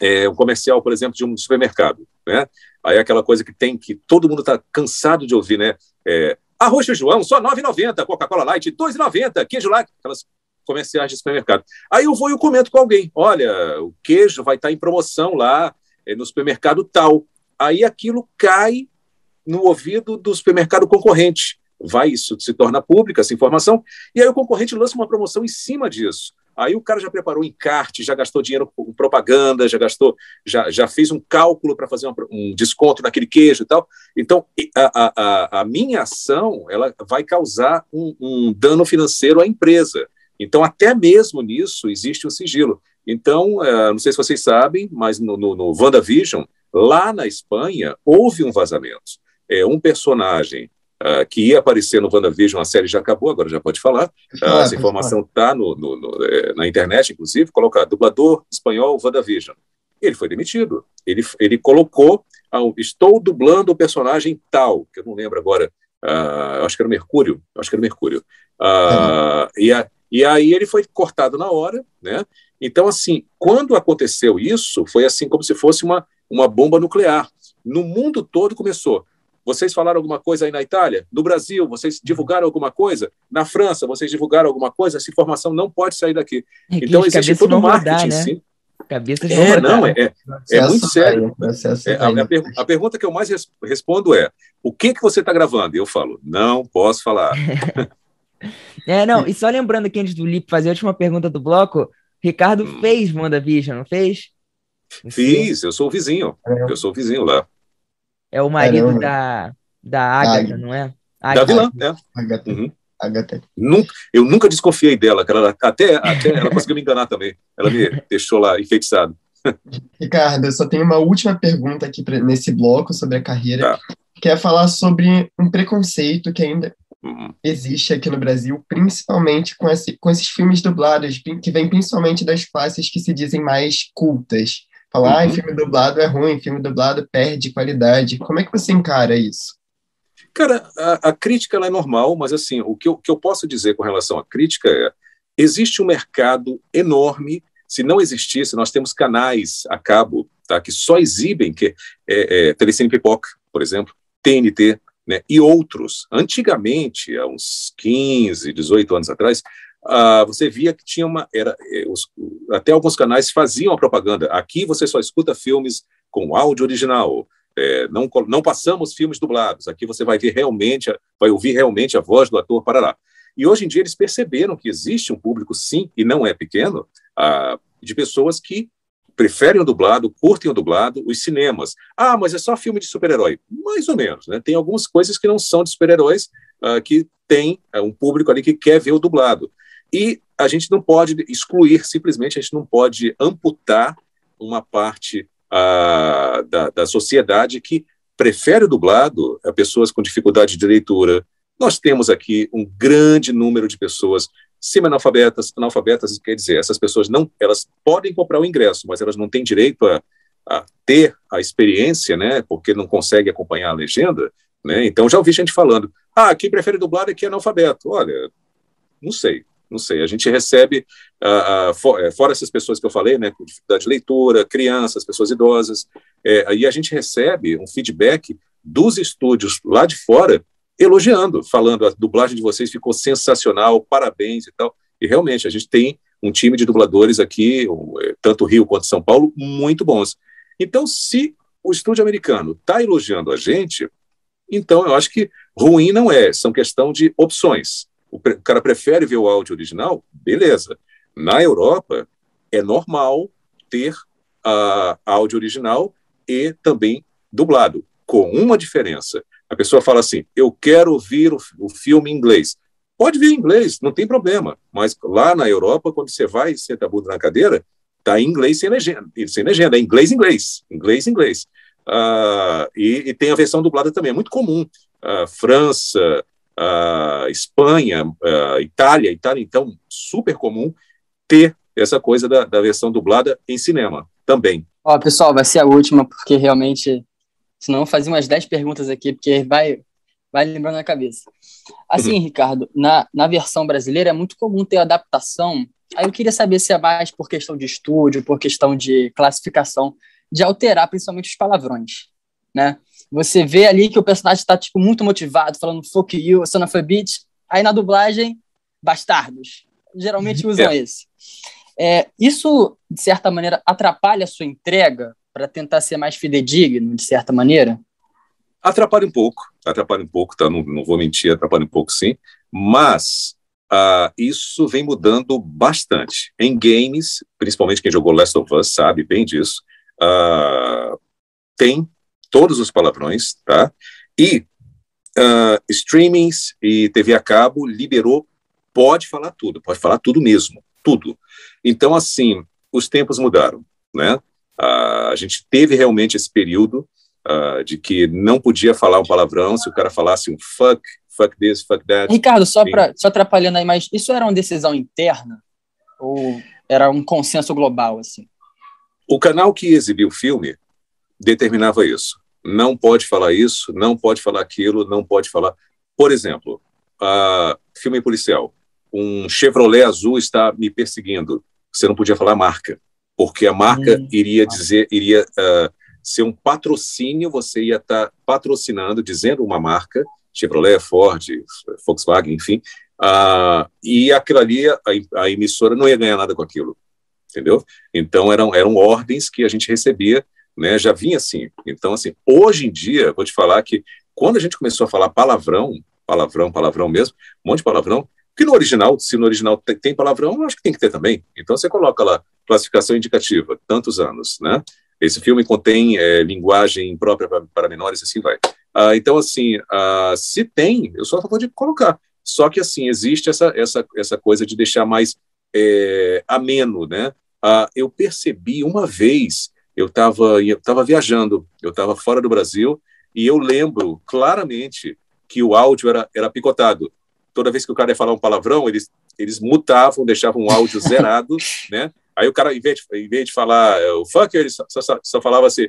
[0.00, 2.46] é, um comercial, por exemplo, de um supermercado, né?
[2.84, 5.76] Aí é aquela coisa que tem que todo mundo está cansado de ouvir, né?
[6.06, 10.24] É, arroz João, só R$ 9,90, Coca-Cola Light, R$ 2,90, queijo lá, aquelas
[10.64, 11.64] comerciais de supermercado.
[11.90, 14.76] Aí eu vou e eu comento com alguém, olha, o queijo vai estar tá em
[14.76, 15.74] promoção lá
[16.06, 17.24] é, no supermercado tal.
[17.58, 18.88] Aí aquilo cai
[19.46, 21.58] no ouvido do supermercado concorrente.
[21.80, 25.48] Vai isso se torna pública essa informação, e aí o concorrente lança uma promoção em
[25.48, 26.34] cima disso.
[26.58, 30.88] Aí o cara já preparou encarte, já gastou dinheiro com propaganda, já gastou, já, já
[30.88, 33.88] fez um cálculo para fazer um, um, desconto naquele queijo e tal.
[34.16, 34.44] Então,
[34.76, 40.08] a, a, a minha ação ela vai causar um, um dano financeiro à empresa.
[40.38, 42.82] Então, até mesmo nisso existe um sigilo.
[43.06, 46.42] Então, uh, não sei se vocês sabem, mas no, no, no WandaVision,
[46.72, 49.18] lá na Espanha, houve um vazamento
[49.48, 50.70] é, um personagem
[51.02, 54.10] uh, que ia aparecer no WandaVision, a série já acabou, agora já pode falar.
[54.42, 55.54] Uh, essa informação está
[56.30, 59.56] é, na internet, inclusive, colocar dublador espanhol WandaVision.
[60.00, 60.84] Ele foi demitido.
[61.06, 65.70] Ele, ele colocou, uh, estou dublando o personagem tal, que eu não lembro agora,
[66.64, 68.22] acho que era Mercúrio, acho que era Mercúrio.
[68.60, 72.24] Uh, e, a, e aí ele foi cortado na hora, né?
[72.60, 77.28] Então, assim, quando aconteceu isso, foi assim como se fosse uma, uma bomba nuclear.
[77.64, 79.04] No mundo todo começou.
[79.48, 81.06] Vocês falaram alguma coisa aí na Itália?
[81.10, 83.10] No Brasil, vocês divulgaram alguma coisa?
[83.30, 84.98] Na França, vocês divulgaram alguma coisa?
[84.98, 86.44] Essa informação não pode sair daqui.
[86.70, 88.22] É então, existe todo o marketing, né?
[88.22, 88.42] sim.
[88.86, 90.12] Cabeça é, não, é, é,
[90.52, 91.34] é muito sério.
[91.86, 94.30] É, a, a, per, a, pergunta que eu mais res, respondo é:
[94.62, 95.74] o que que você está gravando?
[95.74, 97.32] E eu falo, não posso falar.
[98.86, 101.90] é, não, e só lembrando aqui antes do Lipe fazer a última pergunta do bloco,
[102.22, 102.80] Ricardo hum.
[102.82, 104.28] fez WandaVision, não fez?
[105.10, 106.36] Fiz, eu sou o vizinho.
[106.46, 106.70] É.
[106.70, 107.46] Eu sou o vizinho lá.
[108.30, 109.00] É o marido Caramba.
[109.00, 110.92] da, da Agatha, não é?
[111.20, 111.46] Agatha.
[111.46, 112.20] Da vilã, é.
[112.20, 112.50] Agatha.
[112.50, 112.72] Uhum.
[113.00, 113.40] Agatha.
[113.56, 115.56] Nunca, eu nunca desconfiei dela, cara.
[115.62, 117.34] Até, até ela conseguiu me enganar também.
[117.56, 119.16] Ela me deixou lá enfeitiçado.
[120.00, 123.78] Ricardo, eu só tenho uma última pergunta aqui pra, nesse bloco sobre a carreira, tá.
[124.20, 127.32] que é falar sobre um preconceito que ainda uhum.
[127.42, 132.44] existe aqui no Brasil, principalmente com, esse, com esses filmes dublados, que vêm principalmente das
[132.44, 134.66] classes que se dizem mais cultas.
[134.90, 135.30] Falar, uhum.
[135.30, 138.18] ah, filme dublado é ruim, filme dublado perde qualidade.
[138.18, 139.56] Como é que você encara isso?
[140.32, 143.74] Cara, a, a crítica é normal, mas assim, o que eu, que eu posso dizer
[143.74, 144.92] com relação à crítica é
[145.36, 147.42] existe um mercado enorme.
[147.66, 151.74] Se não existisse, nós temos canais a cabo tá, que só exibem que
[152.08, 156.06] é, é, Telecine Pipoca, por exemplo, TNT, né, e outros.
[156.10, 159.42] Antigamente, há uns 15, 18 anos atrás,
[159.84, 161.28] ah, você via que tinha uma.
[161.34, 162.08] Era, eh, os,
[162.50, 164.26] até alguns canais faziam a propaganda.
[164.26, 167.28] Aqui você só escuta filmes com áudio original.
[167.56, 169.66] É, não, não passamos filmes dublados.
[169.66, 172.96] Aqui você vai ver realmente, vai ouvir realmente a voz do ator para lá.
[173.36, 176.86] E hoje em dia eles perceberam que existe um público, sim, e não é pequeno,
[177.16, 178.68] ah, de pessoas que
[179.16, 181.74] preferem o dublado, curtem o dublado, os cinemas.
[181.96, 183.40] Ah, mas é só filme de super-herói.
[183.50, 184.40] Mais ou menos, né?
[184.40, 186.30] Tem algumas coisas que não são de super-heróis,
[186.62, 189.50] ah, que tem uh, um público ali que quer ver o dublado.
[189.92, 193.96] E a gente não pode excluir, simplesmente a gente não pode amputar
[194.38, 197.84] uma parte uh, da, da sociedade que
[198.16, 201.26] prefere o dublado a pessoas com dificuldade de leitura.
[201.58, 204.28] Nós temos aqui um grande número de pessoas
[204.60, 209.28] semi-analfabetas, analfabetas, quer dizer, essas pessoas não, elas podem comprar o ingresso, mas elas não
[209.28, 210.02] têm direito a,
[210.48, 214.32] a ter a experiência, né, porque não conseguem acompanhar a legenda,
[214.64, 217.90] né, então já ouvi gente falando, ah, quem prefere dublado é quem é analfabeto.
[217.90, 218.30] Olha,
[219.00, 220.86] não sei, não sei, a gente recebe,
[221.22, 224.44] uh, uh, for, uh, fora essas pessoas que eu falei, né, com dificuldade de leitura,
[224.44, 225.86] crianças, pessoas idosas,
[226.24, 230.44] é, e a gente recebe um feedback dos estúdios lá de fora,
[230.78, 235.68] elogiando, falando, a dublagem de vocês ficou sensacional, parabéns e tal, e realmente, a gente
[235.68, 237.66] tem um time de dubladores aqui,
[238.02, 240.16] é, tanto Rio quanto São Paulo, muito bons.
[240.58, 243.88] Então, se o estúdio americano está elogiando a gente,
[244.50, 247.86] então eu acho que Ruim não é, são questão de opções.
[248.10, 250.04] O, cara prefere ver o áudio original?
[250.12, 250.78] Beleza.
[251.16, 252.08] Na Europa,
[252.50, 253.30] é normal
[253.68, 253.94] ter
[254.44, 255.94] a áudio original
[256.26, 259.22] e também dublado, com uma diferença.
[259.48, 262.56] A pessoa fala assim: eu quero ouvir o, o filme em inglês.
[262.96, 264.58] Pode ver em inglês, não tem problema.
[264.72, 267.64] Mas lá na Europa, quando você vai e senta a bunda na cadeira,
[267.98, 271.46] está em inglês sem legenda, sem legenda, é inglês, inglês, inglês, inglês.
[271.86, 274.66] Uh, e, e, tem a versão dublada também, é muito comum.
[275.02, 276.24] Uh, França,
[276.58, 278.04] uh, Espanha,
[278.60, 280.74] Itália, Itália, então, super comum
[281.26, 284.66] ter essa coisa da, da versão dublada em cinema também.
[284.84, 287.04] Ó, pessoal, vai ser a última, porque realmente,
[287.58, 289.80] senão fazia umas 10 perguntas aqui, porque vai,
[290.32, 291.30] vai lembrando na cabeça.
[291.88, 292.22] Assim, uhum.
[292.22, 295.66] Ricardo, na, na versão brasileira é muito comum ter adaptação.
[295.96, 299.94] Aí eu queria saber se é mais por questão de estúdio, por questão de classificação,
[300.30, 302.08] de alterar principalmente os palavrões,
[302.54, 302.78] né?
[303.10, 306.76] Você vê ali que o personagem está tipo muito motivado, falando fuck you, son of
[306.76, 307.20] a bitch.
[307.50, 308.38] Aí na dublagem,
[308.82, 309.66] bastardos.
[309.96, 310.76] Geralmente usam é.
[310.76, 311.06] esse.
[311.78, 317.02] É, isso, de certa maneira, atrapalha a sua entrega para tentar ser mais fidedigno, de
[317.02, 317.78] certa maneira?
[318.60, 320.50] Atrapalha um pouco, atrapalha um pouco, tá?
[320.50, 322.16] Não, não vou mentir, atrapalha um pouco sim,
[322.50, 323.36] mas
[323.72, 326.32] uh, isso vem mudando bastante.
[326.38, 329.62] Em games, principalmente quem jogou Last of Us sabe bem disso,
[330.02, 330.98] uh,
[331.56, 331.88] tem
[332.30, 333.72] todos os palavrões, tá?
[334.18, 334.44] E
[335.18, 338.26] uh, streamings e TV a cabo liberou,
[338.72, 341.18] pode falar tudo, pode falar tudo mesmo, tudo.
[341.64, 343.64] Então, assim, os tempos mudaram,
[343.94, 344.16] né?
[344.60, 346.88] Uh, a gente teve realmente esse período
[347.26, 350.80] uh, de que não podia falar um palavrão se o cara falasse um fuck,
[351.16, 352.12] fuck this, fuck that.
[352.12, 355.42] Ricardo, só, pra, só atrapalhando aí, mas isso era uma decisão interna?
[356.00, 358.28] Ou era um consenso global, assim?
[359.08, 360.56] O canal que exibiu o filme
[361.18, 362.18] determinava isso.
[362.44, 365.54] Não pode falar isso, não pode falar aquilo, não pode falar.
[365.96, 366.60] Por exemplo,
[367.02, 368.54] uh, filme policial.
[368.92, 371.44] Um Chevrolet azul está me perseguindo.
[371.72, 372.80] Você não podia falar marca,
[373.16, 377.30] porque a marca hum, iria dizer, iria uh, ser um patrocínio.
[377.30, 381.22] Você ia estar tá patrocinando, dizendo uma marca, Chevrolet, Ford,
[381.86, 382.62] Volkswagen, enfim.
[383.00, 384.80] Uh, e aquilo ali, a,
[385.16, 386.76] a emissora não ia ganhar nada com aquilo
[387.30, 387.64] entendeu?
[387.92, 390.24] Então eram, eram ordens que a gente recebia,
[390.58, 391.48] né, já vinha assim.
[391.66, 393.82] Então, assim, hoje em dia, vou te falar que
[394.14, 395.72] quando a gente começou a falar palavrão,
[396.06, 400.42] palavrão, palavrão mesmo, um monte de palavrão, que no original, se no original tem, palavrão,
[400.42, 401.24] acho que tem que ter também.
[401.36, 404.62] Então você coloca lá, classificação indicativa, tantos anos, né?
[405.00, 408.36] Esse filme contém é, linguagem própria para, para menores, assim vai.
[408.74, 411.98] Ah, então, assim, ah, se tem, eu sou a favor de colocar.
[412.22, 415.16] Só que, assim, existe essa, essa, essa coisa de deixar mais
[415.54, 417.12] é, ameno, né?
[417.42, 422.80] Ah, eu percebi uma vez, eu estava eu tava viajando, eu estava fora do Brasil,
[423.14, 426.92] e eu lembro claramente que o áudio era, era picotado.
[427.32, 430.80] Toda vez que o cara ia falar um palavrão, eles, eles mutavam, deixavam o áudio
[430.80, 431.36] zerado,
[431.70, 431.92] né?
[432.16, 434.64] Aí o cara, em vez de, em vez de falar é, o fucker, ele só,
[434.68, 435.68] só, só falava assim,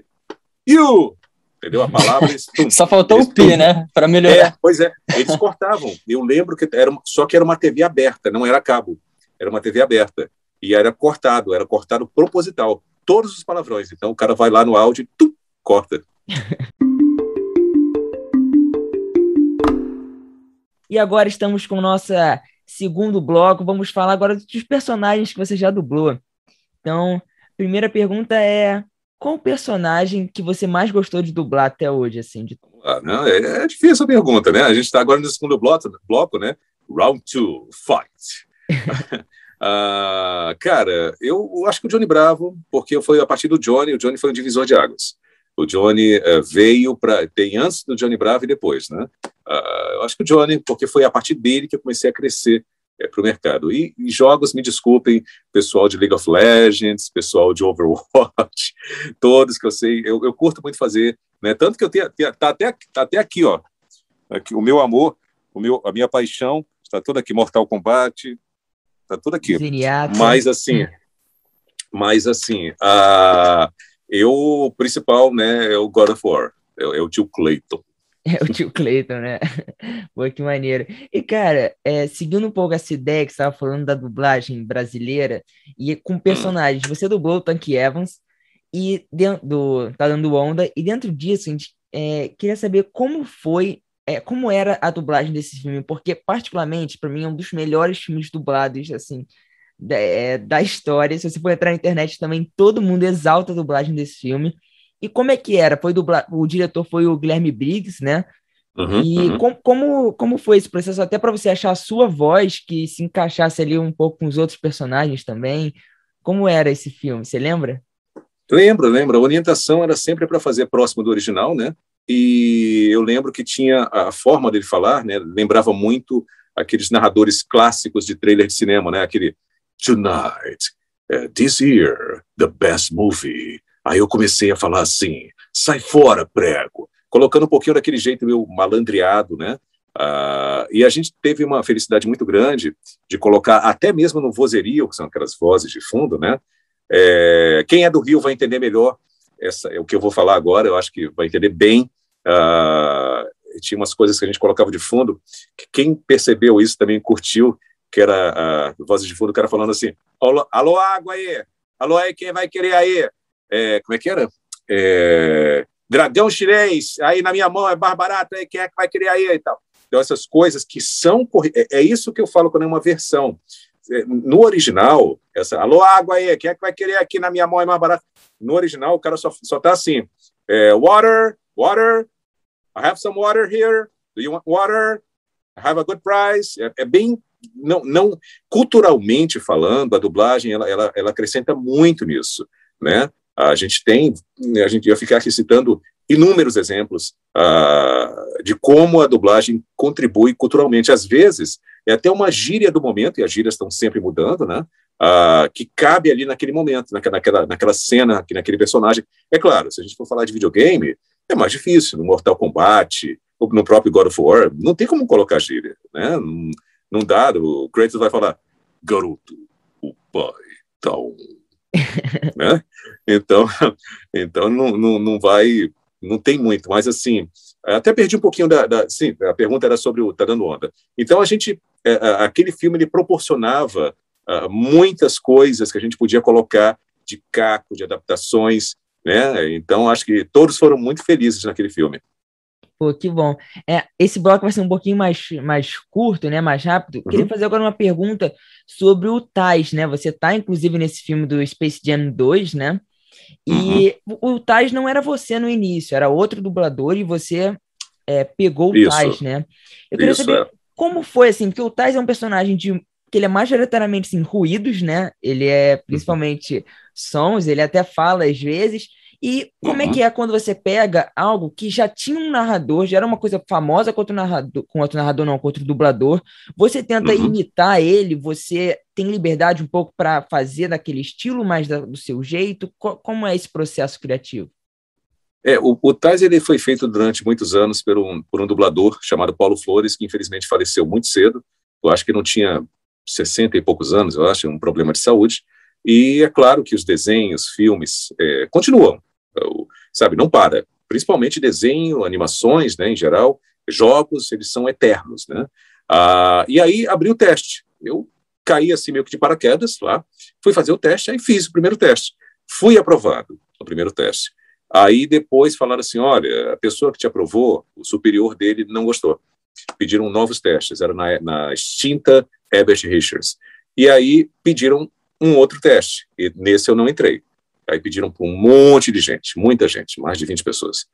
[0.68, 1.16] you!
[1.58, 1.84] Entendeu?
[1.84, 2.30] A palavra.
[2.30, 3.86] Eles, só faltou o P, né?
[3.94, 4.48] Para melhorar.
[4.48, 5.94] É, pois é, eles cortavam.
[6.08, 8.98] Eu lembro que era, só que era uma TV aberta, não era cabo
[9.40, 10.30] era uma TV aberta.
[10.62, 12.84] E era cortado, era cortado proposital.
[13.10, 13.92] Todos os palavrões.
[13.92, 16.00] Então o cara vai lá no áudio e tum, corta.
[20.88, 22.14] e agora estamos com o nosso
[22.68, 23.66] segundo bloco.
[23.66, 26.20] Vamos falar agora dos personagens que você já dublou.
[26.82, 27.20] Então,
[27.58, 28.84] primeira pergunta é:
[29.18, 32.20] qual personagem que você mais gostou de dublar até hoje?
[32.20, 32.60] Assim, de...
[32.84, 34.62] ah, não, é, é difícil a pergunta, né?
[34.62, 36.56] A gente está agora no segundo bloco, bloco né?
[36.88, 38.48] Round two, fight.
[39.62, 43.98] uh, cara, eu acho que o Johnny Bravo, porque foi a partir do Johnny, o
[43.98, 45.16] Johnny foi um divisor de águas.
[45.58, 47.28] O Johnny uh, veio para.
[47.28, 49.08] Tem antes do Johnny Bravo e depois, né?
[49.48, 52.14] Uh, eu acho que o Johnny, porque foi a partir dele que eu comecei a
[52.14, 52.66] crescer
[53.00, 53.72] é, para o mercado.
[53.72, 58.74] E, e, jogos, me desculpem, pessoal de League of Legends, pessoal de Overwatch,
[59.20, 61.54] todos que eu sei, eu, eu curto muito fazer, né?
[61.54, 63.62] Tanto que eu tenho, tenho tá até, tá até aqui, ó,
[64.30, 65.18] aqui, o meu amor,
[65.54, 68.38] o meu, a minha paixão está toda aqui, Mortal Kombat,
[69.10, 69.58] tá tudo aqui.
[70.18, 70.86] Mas assim,
[71.92, 73.72] mas assim, a,
[74.08, 77.84] eu, o principal, né, é o God of War, é, é o tio Clayton.
[78.26, 79.40] É o tio Clayton, né?
[80.14, 80.86] Pô, que maneiro.
[81.12, 85.44] E, cara, é, seguindo um pouco essa ideia que você estava falando da dublagem brasileira,
[85.78, 88.20] e com personagens, você dublou o Tank Evans,
[88.74, 93.26] e dentro do, tá dando onda, e dentro disso, a gente é, queria saber como
[93.26, 97.52] foi é, como era a dublagem desse filme, porque, particularmente, para mim, é um dos
[97.52, 99.28] melhores filmes dublados, assim,
[99.78, 101.18] da, é, da história.
[101.18, 104.56] Se você for entrar na internet também, todo mundo exalta a dublagem desse filme.
[105.00, 105.78] E como é que era?
[105.78, 106.26] Foi dubla...
[106.32, 108.26] O diretor foi o Guilherme Briggs, né?
[108.76, 109.38] Uhum, e uhum.
[109.38, 113.04] Com, como, como foi esse processo, até para você achar a sua voz que se
[113.04, 115.72] encaixasse ali um pouco com os outros personagens também?
[116.24, 117.24] Como era esse filme?
[117.24, 117.80] Você lembra?
[118.52, 119.18] Lembro, lembro.
[119.18, 121.76] A orientação era sempre para fazer próximo do original, né?
[122.10, 125.20] E eu lembro que tinha a forma dele falar, né?
[125.20, 129.04] Lembrava muito aqueles narradores clássicos de trailer de cinema, né?
[129.04, 129.36] Aquele
[129.86, 130.72] Tonight,
[131.14, 133.62] uh, this year, the best movie.
[133.86, 136.90] Aí eu comecei a falar assim: sai fora, prego.
[137.10, 139.60] Colocando um pouquinho daquele jeito meio malandreado, né?
[139.96, 142.76] Uh, e a gente teve uma felicidade muito grande
[143.08, 146.40] de colocar até mesmo no vozerio, que são aquelas vozes de fundo, né?
[146.92, 148.98] É, quem é do Rio vai entender melhor
[149.40, 151.90] essa, o que eu vou falar agora, eu acho que vai entender bem.
[152.28, 155.22] Uh, tinha umas coisas que a gente colocava de fundo,
[155.58, 157.58] que quem percebeu isso também curtiu,
[157.92, 161.44] que era uh, voz de fundo, o cara falando assim, alô, alô água aí,
[161.80, 163.10] alô aí, quem vai querer aí?
[163.52, 164.30] É, como é que era?
[164.70, 169.10] É, dragão chinês, aí na minha mão é barbarato, aí quem é que vai querer
[169.10, 169.60] aí e tal.
[169.90, 171.28] Então, essas coisas que são.
[171.56, 173.40] É, é isso que eu falo quando é uma versão.
[173.92, 177.48] É, no original, essa, alô, água aí, quem é que vai querer aqui na minha
[177.48, 178.06] mão é mais barato?
[178.40, 180.08] No original, o cara só, só tá assim:
[180.48, 182.08] é, water, water,
[182.76, 185.02] I have some water here, do you want water?
[185.58, 186.58] I have a good price.
[186.62, 187.22] É, é bem.
[187.56, 188.20] Não, não
[188.50, 192.46] culturalmente falando, a dublagem ela, ela, ela acrescenta muito nisso,
[192.82, 193.10] né?
[193.34, 194.14] A gente tem,
[194.62, 200.92] a gente ia ficar aqui citando inúmeros exemplos uh, de como a dublagem contribui culturalmente.
[200.92, 204.66] Às vezes, é até uma gíria do momento, e as gírias estão sempre mudando, né?
[205.02, 209.06] Uh, que cabe ali naquele momento, naquela, naquela cena, naquele personagem.
[209.32, 210.98] É claro, se a gente for falar de videogame,
[211.34, 211.98] é mais difícil.
[211.98, 216.18] No Mortal Kombat, ou no próprio God of War, não tem como colocar gíria, né?
[216.18, 216.52] Não,
[216.92, 218.38] não dá, o Kratos vai falar,
[218.84, 219.38] garoto,
[219.82, 220.34] o pai
[220.82, 221.16] tal.
[222.36, 222.64] né?
[223.08, 223.46] Então,
[224.14, 227.28] então não, não, não vai não tem muito, mas assim,
[227.64, 230.72] até perdi um pouquinho da, da sim, a pergunta era sobre o Tá Dando Onda.
[230.98, 233.94] Então a gente, é, aquele filme ele proporcionava
[234.28, 238.76] uh, muitas coisas que a gente podia colocar de caco, de adaptações,
[239.10, 239.56] né?
[239.56, 242.00] Então acho que todos foram muito felizes naquele filme.
[242.78, 243.36] Pô, que bom.
[243.68, 246.40] É, esse bloco vai ser um pouquinho mais, mais curto, né?
[246.40, 247.00] Mais rápido.
[247.00, 247.12] Uhum.
[247.12, 248.34] Queria fazer agora uma pergunta
[248.66, 249.86] sobre o Tais, né?
[249.86, 252.80] Você tá, inclusive, nesse filme do Space Jam 2, né?
[253.46, 254.36] E uhum.
[254.36, 257.58] o Tais não era você no início, era outro dublador e você
[258.08, 259.44] é, pegou o Tais, né?
[259.92, 260.50] Eu queria Isso, saber é.
[260.74, 264.22] como foi, assim, porque o Tais é um personagem de que ele é majoritariamente assim,
[264.22, 265.12] ruídos, né?
[265.22, 265.82] Ele é uhum.
[265.88, 266.64] principalmente uhum.
[266.94, 268.88] sons, ele até fala às vezes,
[269.22, 269.92] e como é uhum.
[269.92, 273.18] é que é quando você pega algo que já tinha um narrador, já era uma
[273.18, 276.22] coisa famosa contra o narrador, com outro narrador não, contra o dublador,
[276.56, 277.26] você tenta uhum.
[277.26, 282.24] imitar ele, você tem liberdade um pouco para fazer daquele estilo, mais da, do seu
[282.24, 282.72] jeito?
[282.78, 284.50] Co como é esse processo criativo?
[285.44, 289.00] É, o, o Tais ele foi feito durante muitos anos por um, por um dublador
[289.02, 291.44] chamado Paulo Flores, que infelizmente faleceu muito cedo.
[291.84, 292.64] Eu acho que não tinha
[293.06, 295.44] 60 e poucos anos, eu acho, um problema de saúde.
[295.86, 299.02] E é claro que os desenhos, filmes é, continuam
[299.94, 300.66] sabe, não para.
[300.88, 305.46] Principalmente desenho, animações, né, em geral, jogos, eles são eternos, né?
[305.88, 307.64] Ah, e aí abri o teste.
[307.82, 308.10] Eu
[308.44, 310.04] caí assim meio que de paraquedas lá,
[310.44, 312.14] fui fazer o teste, aí fiz o primeiro teste.
[312.50, 314.32] Fui aprovado no primeiro teste.
[314.72, 319.20] Aí depois falaram assim, olha, a pessoa que te aprovou, o superior dele não gostou.
[319.78, 323.38] Pediram novos testes, era na, na extinta Herbert Richards.
[323.76, 324.90] E aí pediram
[325.22, 327.22] um outro teste, e nesse eu não entrei.
[327.70, 330.86] Aí pediram para um monte de gente, muita gente, mais de 20 pessoas.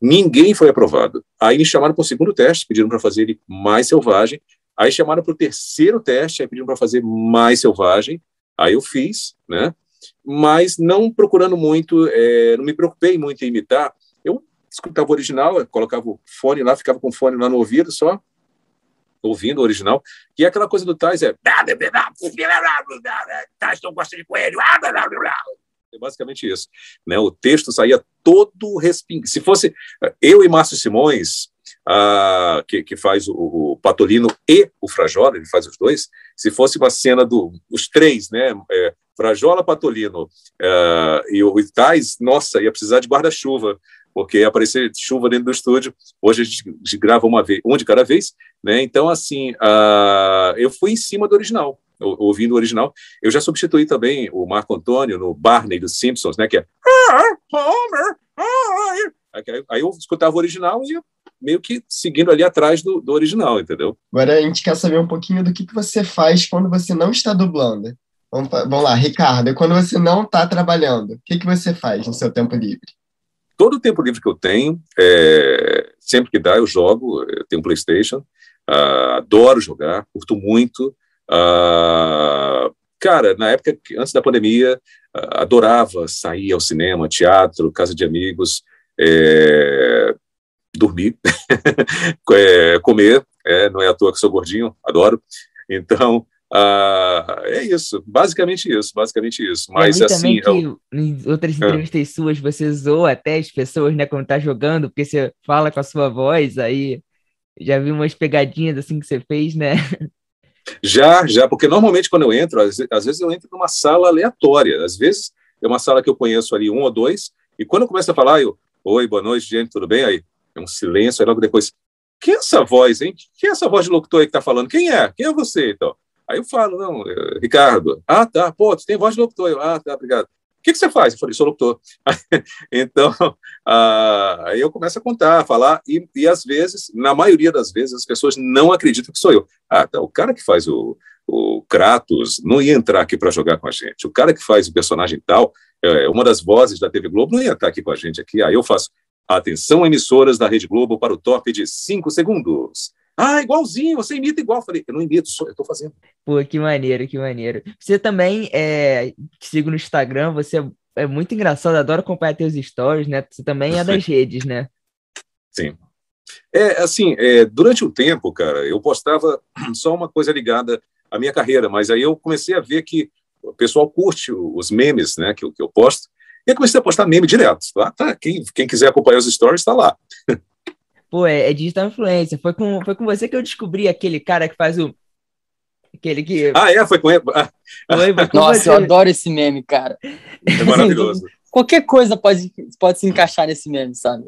[0.00, 1.24] Ninguém foi aprovado.
[1.40, 4.40] Aí me chamaram para o segundo teste, pediram para fazer ele mais selvagem.
[4.76, 8.20] Aí chamaram para o terceiro teste, aí pediram para fazer mais selvagem.
[8.58, 9.74] Aí eu fiz, né?
[10.24, 13.94] Mas não procurando muito, é, não me preocupei muito em imitar.
[14.24, 17.92] Eu escutava o original, colocava o fone lá, ficava com o fone lá no ouvido
[17.92, 18.20] só,
[19.22, 20.02] ouvindo o original.
[20.36, 21.34] E aquela coisa do Tais é.
[23.58, 24.58] Tais não gosta de coelho.
[25.94, 26.68] É basicamente isso.
[27.06, 27.18] Né?
[27.18, 29.28] O texto saía todo respingado.
[29.28, 29.72] Se fosse
[30.20, 31.48] eu e Márcio Simões,
[31.88, 36.50] ah, que, que faz o, o, Patolino e o Frajola, ele faz os dois, se
[36.50, 38.54] fosse uma cena dos do, três, né?
[38.70, 40.28] É, Frajola, Patolino
[40.60, 43.78] é, e o Itais, nossa, ia precisar de guarda-chuva,
[44.12, 45.94] porque ia aparecer chuva dentro do estúdio.
[46.20, 48.82] Hoje a gente grava uma vez, um de cada vez, né?
[48.82, 52.92] Então, assim, ah, eu fui em cima do original ouvindo o original.
[53.22, 56.46] Eu já substituí também o Marco Antônio no Barney dos Simpsons, né?
[56.48, 56.66] Que é
[57.52, 58.16] Homer,
[59.68, 60.98] Aí eu escutava o original e
[61.40, 63.98] meio que seguindo ali atrás do, do original, entendeu?
[64.12, 67.10] Agora a gente quer saber um pouquinho do que, que você faz quando você não
[67.10, 67.94] está dublando.
[68.30, 72.14] Vamos, vamos lá, Ricardo, quando você não está trabalhando, o que, que você faz no
[72.14, 72.80] seu tempo livre?
[73.56, 77.60] Todo o tempo livre que eu tenho, é, sempre que dá eu jogo, eu tenho
[77.60, 78.18] um Playstation,
[78.68, 80.94] uh, adoro jogar, curto muito,
[81.30, 84.80] uh, cara, na época, antes da pandemia,
[85.16, 88.62] uh, adorava sair ao cinema, teatro, casa de amigos,
[88.98, 90.14] é,
[90.76, 91.16] dormir,
[92.32, 95.22] é, comer, é, não é à toa que sou gordinho, adoro,
[95.68, 99.72] então, Uh, é isso, basicamente isso, basicamente isso.
[99.72, 100.40] Mas eu assim.
[100.40, 101.66] Também que, Em outras ah.
[101.66, 105.80] entrevistas suas, você zoa até as pessoas, né, quando tá jogando, porque você fala com
[105.80, 107.02] a sua voz, aí
[107.60, 109.72] já vi umas pegadinhas assim que você fez, né?
[110.82, 114.84] Já, já, porque normalmente quando eu entro, às, às vezes eu entro numa sala aleatória,
[114.84, 117.88] às vezes é uma sala que eu conheço ali um ou dois, e quando eu
[117.88, 120.04] começo a falar, eu, oi, boa noite, gente, tudo bem?
[120.04, 121.72] Aí é um silêncio, aí logo depois,
[122.20, 123.14] quem é essa voz, hein?
[123.38, 124.68] Quem é essa voz de locutor aí que tá falando?
[124.68, 125.12] Quem é?
[125.14, 125.94] Quem é você, então?
[126.28, 129.50] Aí eu falo, não, é, Ricardo, ah, tá, pô, tu tem voz de locutor.
[129.50, 130.26] Eu, ah, tá, obrigado.
[130.64, 131.12] Que, que você faz?
[131.12, 131.78] Eu falei, sou locutor.
[132.72, 133.14] então,
[133.68, 137.70] ah, aí eu começo a contar, a falar, e, e às vezes, na maioria das
[137.70, 139.46] vezes, as pessoas não acreditam que sou eu.
[139.68, 140.96] Ah, tá, o cara que faz o,
[141.26, 144.06] o Kratos não ia entrar aqui para jogar com a gente.
[144.06, 145.52] O cara que faz o personagem tal,
[145.82, 148.42] é, uma das vozes da TV Globo, não ia estar aqui com a gente aqui.
[148.42, 148.88] Aí eu faço,
[149.28, 152.94] atenção emissoras da Rede Globo para o top de cinco segundos.
[153.16, 154.58] Ah, igualzinho, você imita igual.
[154.58, 155.94] Eu falei, eu não imito, eu estou fazendo.
[156.24, 157.62] Pô, que maneiro, que maneiro.
[157.78, 160.64] Você também, é, sigo no Instagram, você
[160.96, 163.24] é muito engraçado, adoro acompanhar teus stories, né?
[163.30, 164.68] Você também é das redes, né?
[165.50, 165.76] Sim.
[166.52, 169.40] É, assim, é, durante o tempo, cara, eu postava
[169.74, 173.10] só uma coisa ligada à minha carreira, mas aí eu comecei a ver que
[173.42, 176.08] o pessoal curte os memes, né, que, que eu posto,
[176.46, 177.66] e eu comecei a postar meme direto.
[177.74, 177.90] Tá?
[177.90, 179.96] tá quem, quem quiser acompanhar os stories, está lá.
[181.14, 182.40] Pô, é, é digital influencer.
[182.40, 184.92] Foi com, foi com você que eu descobri aquele cara que faz o.
[185.94, 186.50] Aquele que.
[186.56, 186.84] Ah, é?
[186.84, 187.22] Foi com ele.
[187.32, 187.48] Ah.
[187.86, 188.68] Foi, foi com Nossa, você.
[188.68, 189.96] eu adoro esse meme, cara.
[190.02, 191.24] É maravilhoso.
[191.52, 194.24] Qualquer coisa pode, pode se encaixar nesse meme, sabe?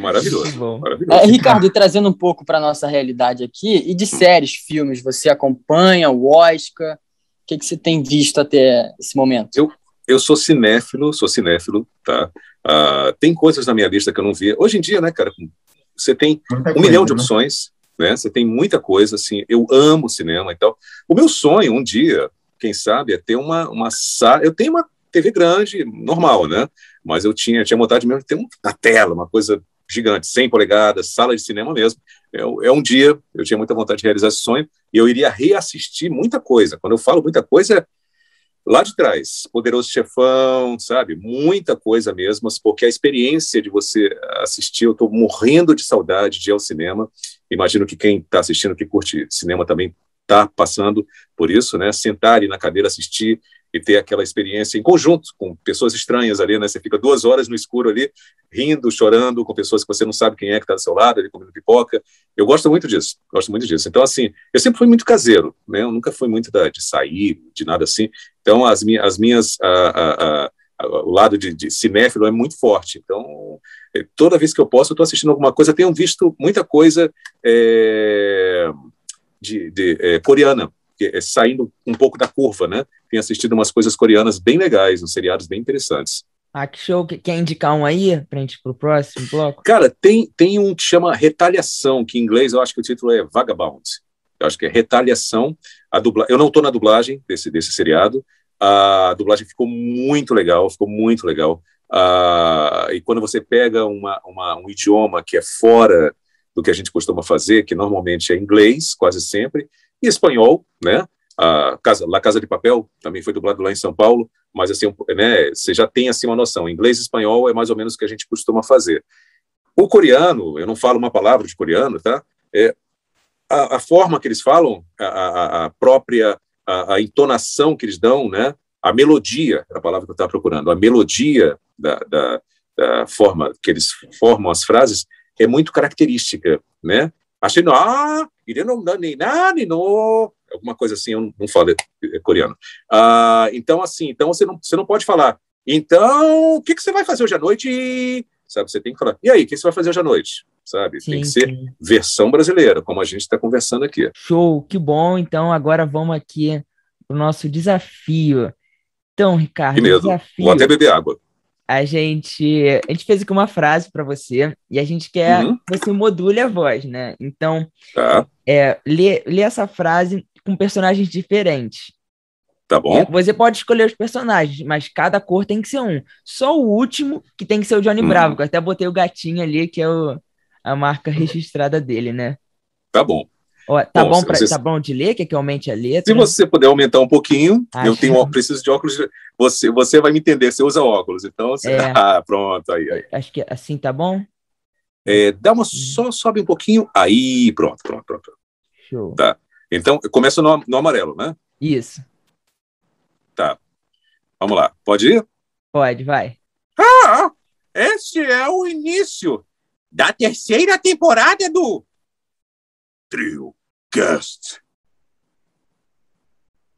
[0.00, 0.56] Maravilhoso.
[0.78, 1.20] maravilhoso.
[1.20, 6.10] É, Ricardo, trazendo um pouco para nossa realidade aqui, e de séries, filmes, você acompanha
[6.10, 6.94] o Oscar?
[6.94, 6.98] O
[7.44, 9.56] que, que você tem visto até esse momento?
[9.56, 9.68] Eu,
[10.06, 12.30] eu sou cinéfilo, sou cinéfilo, tá?
[12.64, 14.54] Uh, tem coisas na minha lista que eu não vi.
[14.56, 15.50] Hoje em dia, né, cara, com
[16.00, 17.20] você tem muita um coisa, milhão de né?
[17.20, 18.16] opções, né?
[18.16, 19.44] Você tem muita coisa, assim.
[19.48, 20.78] Eu amo cinema e tal.
[21.08, 24.42] O meu sonho, um dia, quem sabe, é ter uma, uma sala.
[24.42, 26.68] Eu tenho uma TV grande, normal, né?
[27.04, 31.12] Mas eu tinha, tinha vontade mesmo de ter uma tela, uma coisa gigante, 100 polegadas,
[31.12, 32.00] sala de cinema mesmo.
[32.32, 35.28] É, é, um dia, eu tinha muita vontade de realizar esse sonho, e eu iria
[35.28, 36.78] reassistir muita coisa.
[36.80, 37.86] Quando eu falo muita coisa,
[38.66, 41.16] lá de trás, Poderoso Chefão, sabe?
[41.16, 44.10] Muita coisa mesmo, porque a experiência de você
[44.42, 47.10] assistir, eu estou morrendo de saudade de ir ao cinema.
[47.50, 51.06] Imagino que quem está assistindo, que curte cinema também está passando
[51.36, 51.92] por isso, né?
[51.92, 53.40] Sentar ali na cadeira, assistir
[53.72, 56.66] e ter aquela experiência em conjunto com pessoas estranhas ali, né?
[56.66, 58.10] Você fica duas horas no escuro ali,
[58.52, 61.20] rindo, chorando com pessoas que você não sabe quem é que está do seu lado,
[61.20, 62.02] ali comendo pipoca.
[62.36, 63.88] Eu gosto muito disso, gosto muito disso.
[63.88, 65.82] Então, assim, eu sempre fui muito caseiro, né?
[65.82, 68.10] Eu nunca fui muito da, de sair, de nada assim.
[68.40, 70.50] Então, as, minhas, as minhas a, a, a,
[70.88, 72.98] o lado de, de, cinéfilo é muito forte.
[72.98, 73.60] Então,
[73.94, 75.74] é, toda vez que eu posso, eu estou assistindo alguma coisa.
[75.74, 77.12] Tenho visto muita coisa
[77.44, 78.70] é,
[79.40, 80.72] de, de é, coreana,
[81.06, 82.84] é saindo um pouco da curva, né?
[83.08, 86.24] Tenho assistido umas coisas coreanas bem legais, uns seriados bem interessantes.
[86.52, 87.06] Ah, que show.
[87.06, 89.62] Quer indicar um aí pra gente ir pro próximo bloco?
[89.62, 93.12] Cara, tem, tem um que chama Retaliação, que em inglês eu acho que o título
[93.12, 93.82] é Vagabond.
[94.38, 95.56] Eu acho que é Retaliação.
[95.90, 96.26] A dubla...
[96.28, 98.24] Eu não estou na dublagem desse, desse seriado.
[98.58, 101.62] A dublagem ficou muito legal, ficou muito legal.
[101.92, 106.14] Uh, e quando você pega uma, uma, um idioma que é fora
[106.54, 109.68] do que a gente costuma fazer, que normalmente é inglês, quase sempre,
[110.02, 111.06] e espanhol, né?
[111.36, 114.94] A Casa, La Casa de Papel também foi dublado lá em São Paulo, mas assim,
[115.16, 116.68] né, você já tem assim uma noção.
[116.68, 119.04] Inglês e espanhol é mais ou menos o que a gente costuma fazer.
[119.76, 122.22] O coreano, eu não falo uma palavra de coreano, tá?
[122.54, 122.74] É,
[123.48, 128.28] a, a forma que eles falam, a, a, a própria a, entonação que eles dão,
[128.28, 128.54] né?
[128.82, 132.42] A melodia, era a palavra que eu estava procurando, a melodia da, da,
[132.76, 135.06] da forma que eles formam as frases
[135.38, 137.12] é muito característica, né?
[137.40, 138.28] Achei, ah,
[138.66, 140.32] não nem nada, não.
[140.52, 141.74] Alguma coisa assim, eu não falo
[142.22, 142.56] coreano.
[142.90, 145.38] Ah, então, assim, então você não, você não pode falar.
[145.66, 148.26] Então, o que, que você vai fazer hoje à noite?
[148.46, 149.16] Sabe, você tem que falar.
[149.22, 150.44] E aí, o que você vai fazer hoje à noite?
[150.64, 151.00] Sabe?
[151.00, 151.66] Sim, tem que ser sim.
[151.80, 154.10] versão brasileira, como a gente está conversando aqui.
[154.14, 155.16] Show, que bom.
[155.16, 156.62] Então, agora vamos aqui
[157.06, 158.52] para o nosso desafio.
[159.14, 160.00] Então, Ricardo, que mesmo.
[160.00, 160.44] Desafio.
[160.44, 161.18] Vou até beber água
[161.70, 165.56] a gente, a gente fez aqui uma frase para você e a gente quer uhum.
[165.56, 167.14] que você module a voz, né?
[167.20, 167.64] Então,
[167.94, 168.26] tá.
[168.44, 171.92] é, lê, lê essa frase com personagens diferentes.
[172.66, 172.98] Tá bom.
[172.98, 176.02] É, você pode escolher os personagens, mas cada cor tem que ser um.
[176.24, 178.08] Só o último que tem que ser o Johnny uhum.
[178.08, 180.20] Bravo, que eu até botei o gatinho ali, que é o,
[180.64, 182.36] a marca registrada dele, né?
[182.90, 183.28] Tá bom.
[183.70, 184.48] Ó, tá, bom, bom pra, você...
[184.48, 185.14] tá bom de ler?
[185.14, 186.12] Quer que aumente a letra?
[186.12, 187.86] Se você puder aumentar um pouquinho, Acho...
[187.86, 188.98] eu tenho preciso de óculos.
[189.38, 191.24] Você, você vai me entender, você usa óculos.
[191.24, 191.70] Então, você...
[191.70, 191.78] é.
[191.94, 193.06] ah, pronto, aí, aí.
[193.12, 194.26] Acho que assim tá bom.
[195.06, 196.90] É, dá uma só sobe um pouquinho.
[196.92, 198.32] Aí, pronto, pronto, pronto.
[198.88, 199.14] Show.
[199.14, 199.38] Tá.
[199.70, 201.36] Então, começa no, no amarelo, né?
[201.60, 202.04] Isso.
[203.36, 203.56] Tá.
[204.40, 204.74] Vamos lá.
[204.84, 205.24] Pode ir?
[205.70, 206.38] Pode, vai.
[206.76, 207.30] Ah,
[207.72, 209.46] este é o início
[209.92, 211.84] da terceira temporada do
[213.08, 213.54] Trio
[213.90, 214.60] Cast.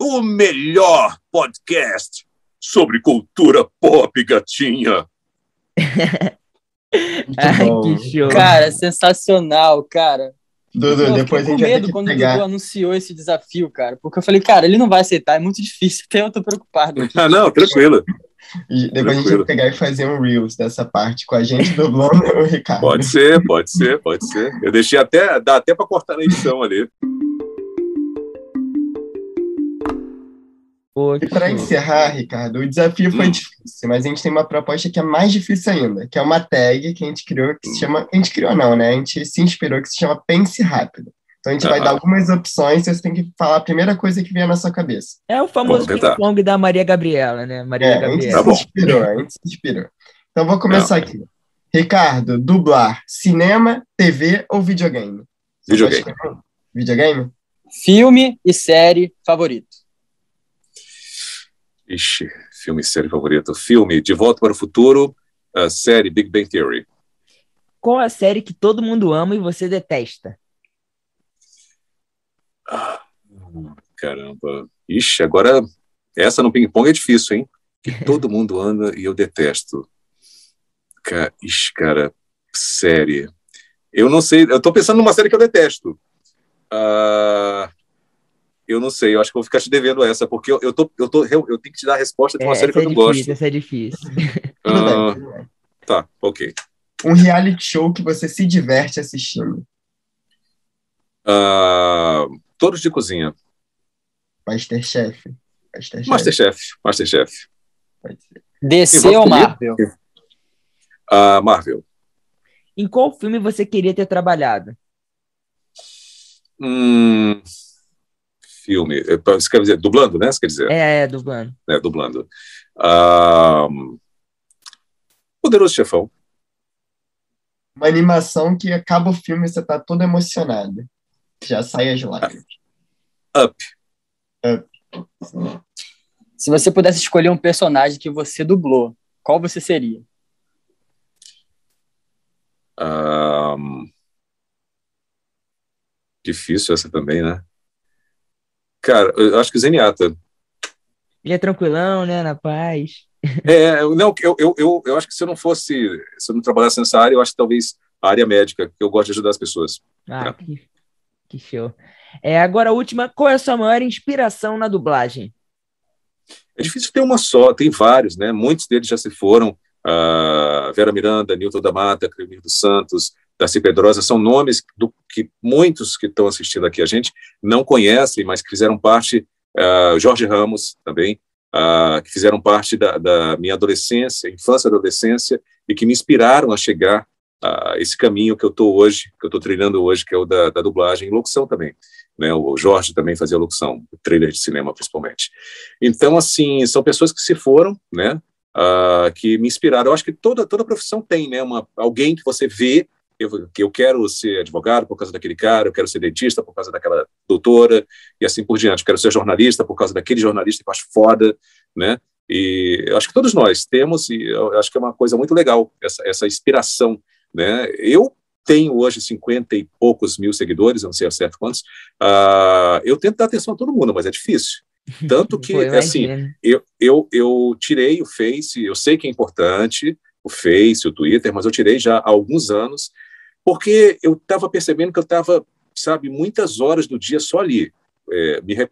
[0.00, 2.24] O melhor podcast
[2.58, 5.06] sobre cultura pop gatinha.
[7.38, 8.28] Ai, que show.
[8.30, 10.34] Cara, sensacional, cara.
[10.74, 12.30] Dudu, Pô, depois a gente com medo quando pegar.
[12.30, 13.98] o Dudu anunciou esse desafio, cara.
[14.00, 16.04] Porque eu falei, cara, ele não vai aceitar, é muito difícil.
[16.08, 17.06] Até eu tô preocupado.
[17.14, 18.02] Ah, não, tranquilo.
[18.68, 19.10] E depois Tranquilo.
[19.10, 22.44] a gente vai pegar e fazer um Reels dessa parte com a gente dublando o
[22.44, 22.80] Ricardo.
[22.80, 24.52] Pode ser, pode ser, pode ser.
[24.62, 26.88] Eu deixei até, dá até para cortar na edição ali.
[31.20, 33.30] e para encerrar, Ricardo, o desafio foi hum.
[33.30, 36.38] difícil, mas a gente tem uma proposta que é mais difícil ainda, que é uma
[36.38, 38.06] tag que a gente criou, que se chama.
[38.12, 38.90] A gente criou, não, né?
[38.90, 41.10] A gente se inspirou, que se chama Pense Rápido.
[41.42, 44.22] Então a gente vai dar algumas opções e você tem que falar a primeira coisa
[44.22, 45.16] que vier na sua cabeça.
[45.28, 47.64] É o famoso ping-pong da Maria Gabriela, né?
[47.64, 48.14] Maria é, Gabriela.
[48.14, 49.88] A gente se inspirou, a gente se inspirou.
[50.30, 51.02] Então vou começar Não.
[51.02, 51.20] aqui.
[51.74, 55.24] Ricardo, dublar cinema, TV ou videogame?
[55.68, 56.14] Videogame.
[56.72, 57.30] Videogame?
[57.82, 59.66] Filme e série favorito.
[61.88, 63.52] Ixi, filme e série favorito.
[63.52, 65.16] Filme De Volta para o Futuro,
[65.56, 66.86] a série Big Bang Theory.
[67.80, 70.38] Qual a série que todo mundo ama e você detesta?
[73.96, 74.68] Caramba.
[74.88, 75.62] Ixi, agora
[76.16, 77.48] essa no ping-pong é difícil, hein?
[77.82, 79.88] Que todo mundo anda e eu detesto.
[81.02, 82.12] Cara, ixi, cara,
[82.54, 83.28] série.
[83.92, 85.98] Eu não sei, eu tô pensando numa série que eu detesto.
[86.72, 87.68] Uh,
[88.66, 90.90] eu não sei, eu acho que vou ficar te devendo essa, porque eu, eu, tô,
[90.98, 92.78] eu, tô, eu, eu tenho que te dar a resposta de uma é, série que
[92.78, 93.32] eu é não difícil, gosto.
[93.32, 94.10] Essa é difícil.
[94.66, 95.46] Uh,
[95.84, 96.54] tá, ok.
[97.04, 99.66] Um reality show que você se diverte assistindo.
[101.26, 103.34] Uh, Todos de cozinha.
[104.46, 105.34] Masterchef.
[105.74, 106.08] Masterchef.
[106.08, 106.58] Masterchef.
[106.84, 107.48] Masterchef.
[108.62, 109.74] DC ou Marvel?
[111.10, 111.84] Uh, Marvel.
[112.76, 114.76] Em qual filme você queria ter trabalhado?
[116.60, 117.42] Hum,
[118.64, 119.02] filme.
[119.02, 120.30] Você quer dizer, dublando, né?
[120.30, 120.70] Você quer dizer?
[120.70, 121.52] É, é, dublando.
[121.68, 122.28] É, dublando.
[122.78, 123.98] Uh,
[125.42, 126.08] Poderoso Chefão.
[127.76, 130.86] Uma animação que acaba o filme e você tá todo emocionado.
[131.44, 132.51] Já sai as lágrimas.
[133.36, 133.56] Up.
[134.44, 134.68] Up.
[136.36, 140.02] Se você pudesse escolher um personagem que você dublou, qual você seria?
[142.78, 143.90] Um...
[146.24, 147.42] Difícil essa também, né?
[148.80, 150.16] Cara, eu acho que Zenyatta.
[151.24, 152.22] Ele é tranquilão, né?
[152.22, 153.06] Na paz.
[153.44, 155.74] É, não, eu, eu, eu, eu acho que se eu não fosse,
[156.18, 158.90] se eu não trabalhasse nessa área, eu acho que talvez a área médica, que eu
[158.90, 159.80] gosto de ajudar as pessoas.
[160.08, 160.32] Ah, é.
[160.32, 160.68] que,
[161.28, 161.72] que show.
[162.22, 165.32] É, agora, a última, qual é a sua maior inspiração na dublagem?
[166.56, 168.32] É difícil ter uma só, tem vários, né?
[168.32, 169.56] Muitos deles já se foram.
[169.86, 175.28] Uh, Vera Miranda, Nilton da Mata, Cremir dos Santos, Darcy Pedrosa, são nomes do, que
[175.42, 179.26] muitos que estão assistindo aqui a gente não conhecem, mas que fizeram parte,
[179.58, 181.18] uh, Jorge Ramos também,
[181.52, 186.52] uh, que fizeram parte da, da, minha adolescência, infância e adolescência, e que me inspiraram
[186.52, 187.04] a chegar
[187.42, 190.24] a esse caminho que eu estou hoje, que eu estou treinando hoje, que é o
[190.24, 191.74] da, da dublagem e locução também
[192.18, 192.32] né?
[192.32, 195.30] O Jorge também fazia locução, trailer de cinema principalmente.
[195.80, 198.20] Então, assim, são pessoas que se foram, né?
[198.56, 199.90] Uh, que me inspiraram.
[199.90, 201.42] Eu acho que toda toda profissão tem, né?
[201.42, 202.86] Uma, alguém que você vê
[203.18, 206.52] eu, que eu quero ser advogado por causa daquele cara, eu quero ser dentista por
[206.54, 207.86] causa daquela doutora
[208.20, 208.80] e assim por diante.
[208.80, 211.36] Eu quero ser jornalista por causa daquele jornalista que eu acho foda,
[211.74, 211.98] né?
[212.28, 215.34] E eu acho que todos nós temos e eu acho que é uma coisa muito
[215.34, 217.00] legal essa, essa inspiração,
[217.34, 217.68] né?
[217.78, 218.14] Eu
[218.44, 221.60] tenho hoje 50 e poucos mil seguidores, eu não sei ao certo quantos,
[222.02, 224.62] uh, eu tento dar atenção a todo mundo, mas é difícil.
[225.08, 229.96] Tanto que, Pô, assim, eu, eu, eu tirei o Face, eu sei que é importante,
[230.24, 232.90] o Face, o Twitter, mas eu tirei já há alguns anos,
[233.44, 237.72] porque eu estava percebendo que eu estava, sabe, muitas horas do dia só ali.
[238.10, 238.68] É, me, é,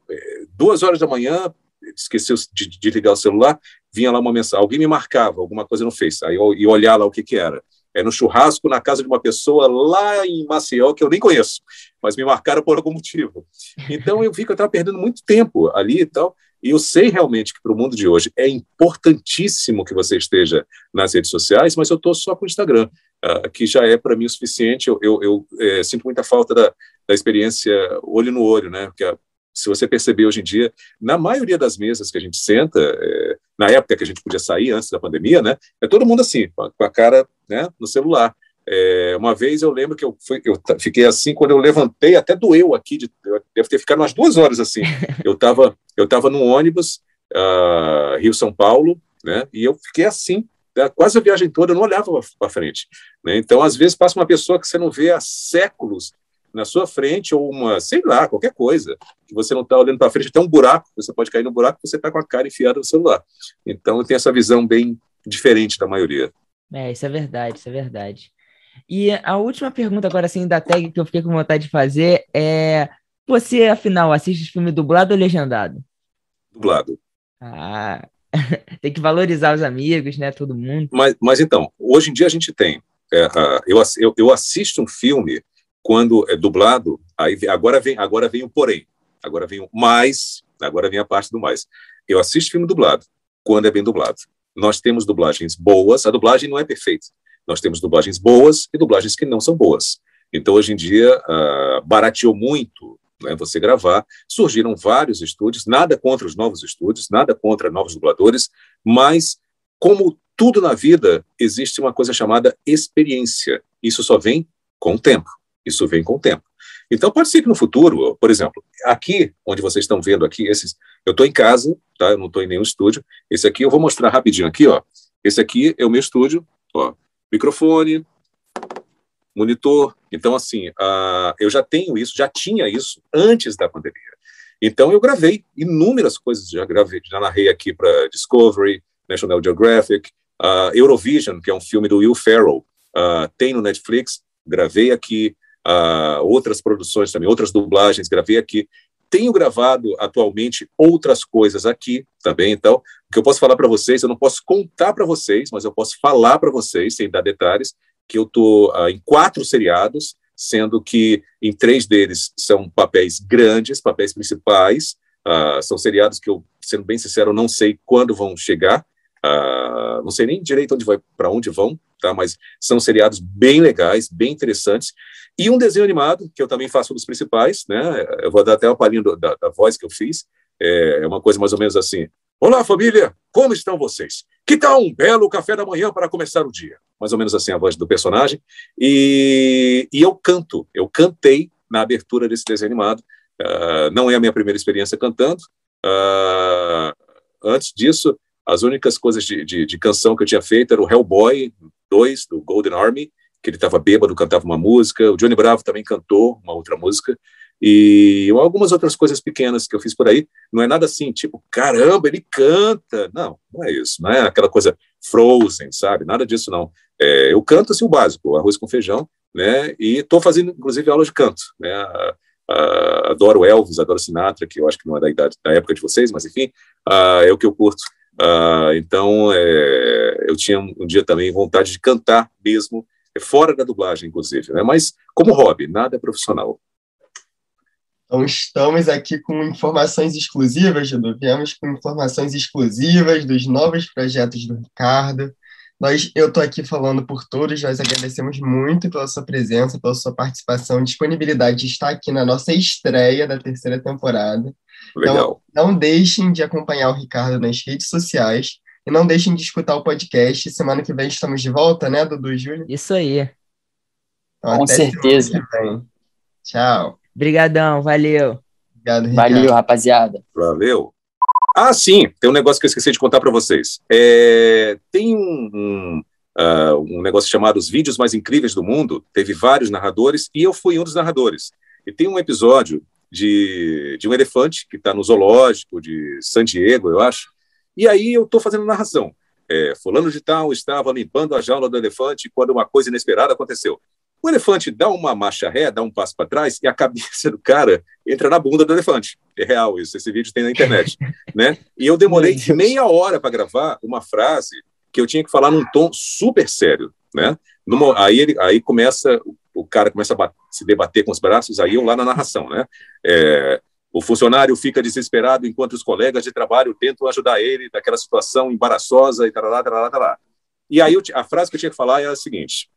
[0.57, 1.53] duas horas da manhã,
[1.97, 3.59] esqueceu de, de, ligar o celular,
[3.93, 6.97] vinha lá uma mensagem, alguém me marcava alguma coisa no Face, aí eu ia olhar
[6.97, 7.63] lá o que que era
[7.95, 11.61] é, no churrasco na casa de uma pessoa lá em Maceió, que eu nem conheço,
[12.03, 13.47] mas me marcaram por algum motivo.
[13.89, 17.09] Então eu vi que eu estava perdendo muito tempo ali e tal, e eu sei
[17.09, 21.75] realmente que para o mundo de hoje é importantíssimo que você esteja nas redes sociais,
[21.75, 22.89] mas eu estou só com o Instagram.
[23.25, 24.89] uh, que já é para mim o suficiente.
[24.89, 26.75] Eu, eu, eu é, sinto muita falta da,
[27.09, 27.73] da experiência
[28.03, 28.87] olho no olho, né?
[28.87, 29.17] Porque a,
[29.53, 33.37] se você perceber hoje em dia, na maioria das mesas que a gente senta, é,
[33.59, 36.49] na época que a gente podia sair antes da pandemia, né, é todo mundo assim,
[36.55, 38.35] com a cara né, no celular.
[38.69, 42.37] É, uma vez eu lembro que eu, fui, eu fiquei assim, quando eu levantei, até
[42.37, 44.83] doeu aqui, de, eu deve ter ficado umas duas horas assim.
[45.25, 47.01] Eu estava eu tava no ônibus,
[47.35, 51.83] uh, Rio-São Paulo, né, e eu fiquei assim, né, quase a viagem toda, eu não
[51.83, 52.87] olhava para frente.
[53.25, 56.13] Né, então, às vezes, passa uma pessoa que você não vê há séculos,
[56.53, 58.97] na sua frente, ou uma, sei lá, qualquer coisa,
[59.27, 61.81] que você não está olhando para frente, até um buraco, você pode cair no buraco,
[61.85, 63.23] você está com a cara enfiada no celular.
[63.67, 66.33] Então, eu tenho essa visão bem diferente da maioria.
[66.73, 68.33] É, isso é verdade, isso é verdade.
[68.89, 72.25] E a última pergunta agora, assim, da tag que eu fiquei com vontade de fazer
[72.35, 72.89] é,
[73.27, 75.83] você, afinal, assiste filme dublado ou legendado?
[76.53, 76.99] Dublado.
[77.41, 78.09] Ah,
[78.81, 80.89] tem que valorizar os amigos, né, todo mundo.
[80.93, 82.83] Mas, mas então, hoje em dia a gente tem,
[83.13, 83.29] é,
[83.67, 85.43] eu, eu, eu assisto um filme
[85.83, 88.87] quando é dublado, aí agora vem, agora vem o porém,
[89.23, 91.67] agora vem o mais, agora vem a parte do mais.
[92.07, 93.07] Eu assisto filme dublado
[93.43, 94.19] quando é bem dublado.
[94.55, 97.07] Nós temos dublagens boas, a dublagem não é perfeita.
[97.47, 100.01] Nós temos dublagens boas e dublagens que não são boas.
[100.33, 104.07] Então, hoje em dia, uh, barateou muito né, você gravar.
[104.29, 108.51] Surgiram vários estúdios, nada contra os novos estúdios, nada contra novos dubladores,
[108.85, 109.39] mas,
[109.79, 113.63] como tudo na vida, existe uma coisa chamada experiência.
[113.83, 114.47] Isso só vem
[114.79, 115.29] com o tempo.
[115.71, 116.43] Isso vem com o tempo.
[116.91, 120.77] Então, pode ser que no futuro, por exemplo, aqui, onde vocês estão vendo aqui, esses,
[121.07, 122.11] eu estou em casa, tá?
[122.11, 123.05] Eu não estou em nenhum estúdio.
[123.31, 124.83] Esse aqui eu vou mostrar rapidinho aqui, ó.
[125.23, 126.95] Esse aqui é o meu estúdio, ó.
[127.33, 128.05] Microfone,
[129.35, 129.95] monitor.
[130.11, 134.01] Então, assim, uh, eu já tenho isso, já tinha isso antes da pandemia.
[134.61, 140.11] Então, eu gravei inúmeras coisas, já gravei, já narrei aqui para Discovery, National Geographic,
[140.43, 142.67] uh, Eurovision, que é um filme do Will Ferrell,
[142.97, 148.69] uh, tem no Netflix, gravei aqui, uh, outras produções também, outras dublagens, gravei aqui.
[149.09, 152.83] Tenho gravado atualmente outras coisas aqui também, então, o
[153.13, 155.99] que eu posso falar para vocês, eu não posso contar para vocês, mas eu posso
[156.01, 157.75] falar para vocês, sem dar detalhes,
[158.09, 163.81] que eu estou uh, em quatro seriados, sendo que em três deles são papéis grandes,
[163.81, 164.97] papéis principais,
[165.27, 168.85] uh, são seriados que eu, sendo bem sincero, não sei quando vão chegar,
[169.81, 172.13] uh, não sei nem direito onde vai, para onde vão, tá?
[172.13, 174.93] Mas são seriados bem legais, bem interessantes.
[175.39, 178.07] E um desenho animado, que eu também faço um dos principais, né?
[178.23, 180.27] Eu vou dar até uma palhinha do, da, da voz que eu fiz.
[180.61, 182.09] É, é uma coisa mais ou menos assim.
[182.39, 183.15] Olá, família!
[183.33, 184.25] Como estão vocês?
[184.47, 186.79] Que tal um belo café da manhã para começar o dia?
[186.99, 188.43] Mais ou menos assim a voz do personagem.
[188.79, 193.01] E, e eu canto, eu cantei na abertura desse desenho animado.
[193.41, 195.43] Uh, não é a minha primeira experiência cantando.
[195.85, 196.93] Uh,
[197.45, 200.91] antes disso, as únicas coisas de, de, de, canção que eu tinha feito era o
[200.91, 201.53] Hellboy
[201.91, 203.13] 2, do Golden Army,
[203.43, 205.11] que ele estava bêbado, cantava uma música.
[205.11, 207.19] O Johnny Bravo também cantou uma outra música.
[207.63, 210.27] E algumas outras coisas pequenas que eu fiz por aí.
[210.53, 213.11] Não é nada assim, tipo, caramba, ele canta.
[213.15, 214.03] Não, não é isso.
[214.03, 216.05] Não é aquela coisa frozen, sabe?
[216.05, 216.71] Nada disso, não.
[217.01, 219.75] É, eu canto assim o básico, arroz com feijão, né?
[219.79, 221.71] E estou fazendo, inclusive, aulas de canto, né?
[223.05, 225.81] Adoro Elvis, adoro Sinatra, que eu acho que não é da idade da época de
[225.81, 226.51] vocês, mas enfim,
[226.89, 227.83] uh, é o que eu curto.
[228.21, 233.65] Uh, então, é, eu tinha um dia também vontade de cantar mesmo, é fora da
[233.65, 234.63] dublagem, inclusive, né?
[234.63, 236.61] mas como hobby, nada profissional.
[238.05, 241.17] Então, estamos aqui com informações exclusivas, Judo.
[241.19, 245.33] Viemos com informações exclusivas dos novos projetos do Ricardo.
[245.81, 250.15] Nós, eu estou aqui falando por todos, nós agradecemos muito pela sua presença, pela sua
[250.15, 254.55] participação, disponibilidade de estar aqui na nossa estreia da terceira temporada.
[254.95, 255.43] Legal.
[255.49, 259.75] Então, não deixem de acompanhar o Ricardo nas redes sociais e não deixem de escutar
[259.75, 260.51] o podcast.
[260.51, 262.67] Semana que vem estamos de volta, né, Dudu e Júlio?
[262.69, 263.31] Isso aí.
[264.39, 265.43] Então, Com certeza.
[266.45, 266.99] Tchau.
[267.17, 268.39] Obrigadão, valeu.
[268.75, 269.35] Obrigado, Ricardo.
[269.35, 270.23] Valeu, rapaziada.
[270.35, 270.95] Valeu.
[271.63, 273.81] Ah, sim, tem um negócio que eu esqueci de contar para vocês.
[273.93, 276.03] É, tem um, um,
[276.39, 279.05] uh, um negócio chamado Os Vídeos Mais Incríveis do Mundo.
[279.13, 281.53] Teve vários narradores e eu fui um dos narradores.
[281.87, 282.83] E tem um episódio
[283.13, 287.29] de, de um elefante que está no zoológico de San Diego, eu acho.
[287.77, 289.15] E aí eu estou fazendo narração.
[289.47, 293.79] É, fulano de tal estava limpando a jaula do elefante quando uma coisa inesperada aconteceu.
[294.23, 297.39] O elefante dá uma marcha ré, dá um passo para trás e a cabeça do
[297.39, 299.19] cara entra na bunda do elefante.
[299.39, 300.97] É real isso, esse vídeo tem na internet,
[301.35, 301.57] né?
[301.79, 304.57] E eu demorei meia hora para gravar uma frase
[304.93, 307.39] que eu tinha que falar num tom super sério, né?
[307.67, 309.21] Numa, aí ele, aí começa
[309.55, 312.65] o cara começa a se debater com os braços, aí eu lá na narração, né?
[313.05, 313.61] É,
[313.93, 319.27] o funcionário fica desesperado enquanto os colegas de trabalho tentam ajudar ele daquela situação embaraçosa
[319.27, 320.19] e tarará, tarará, tarará.
[320.69, 322.71] E aí eu, a frase que eu tinha que falar era a seguinte: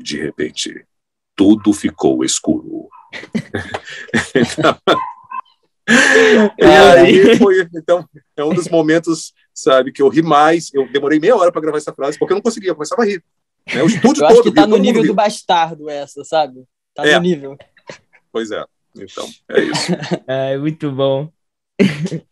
[0.00, 0.84] De repente,
[1.34, 2.88] tudo ficou escuro.
[6.58, 10.72] e aí foi, então, é um dos momentos, sabe, que eu ri mais.
[10.74, 13.04] Eu demorei meia hora para gravar essa frase, porque eu não conseguia, eu começava a
[13.04, 13.22] rir.
[13.72, 13.82] Né?
[13.82, 16.64] O estúdio eu todo, acho que tá no nível do bastardo essa, sabe?
[16.94, 17.14] Tá é.
[17.14, 17.56] no nível.
[18.32, 18.64] Pois é.
[18.96, 19.92] Então, é isso.
[20.26, 21.30] é muito bom.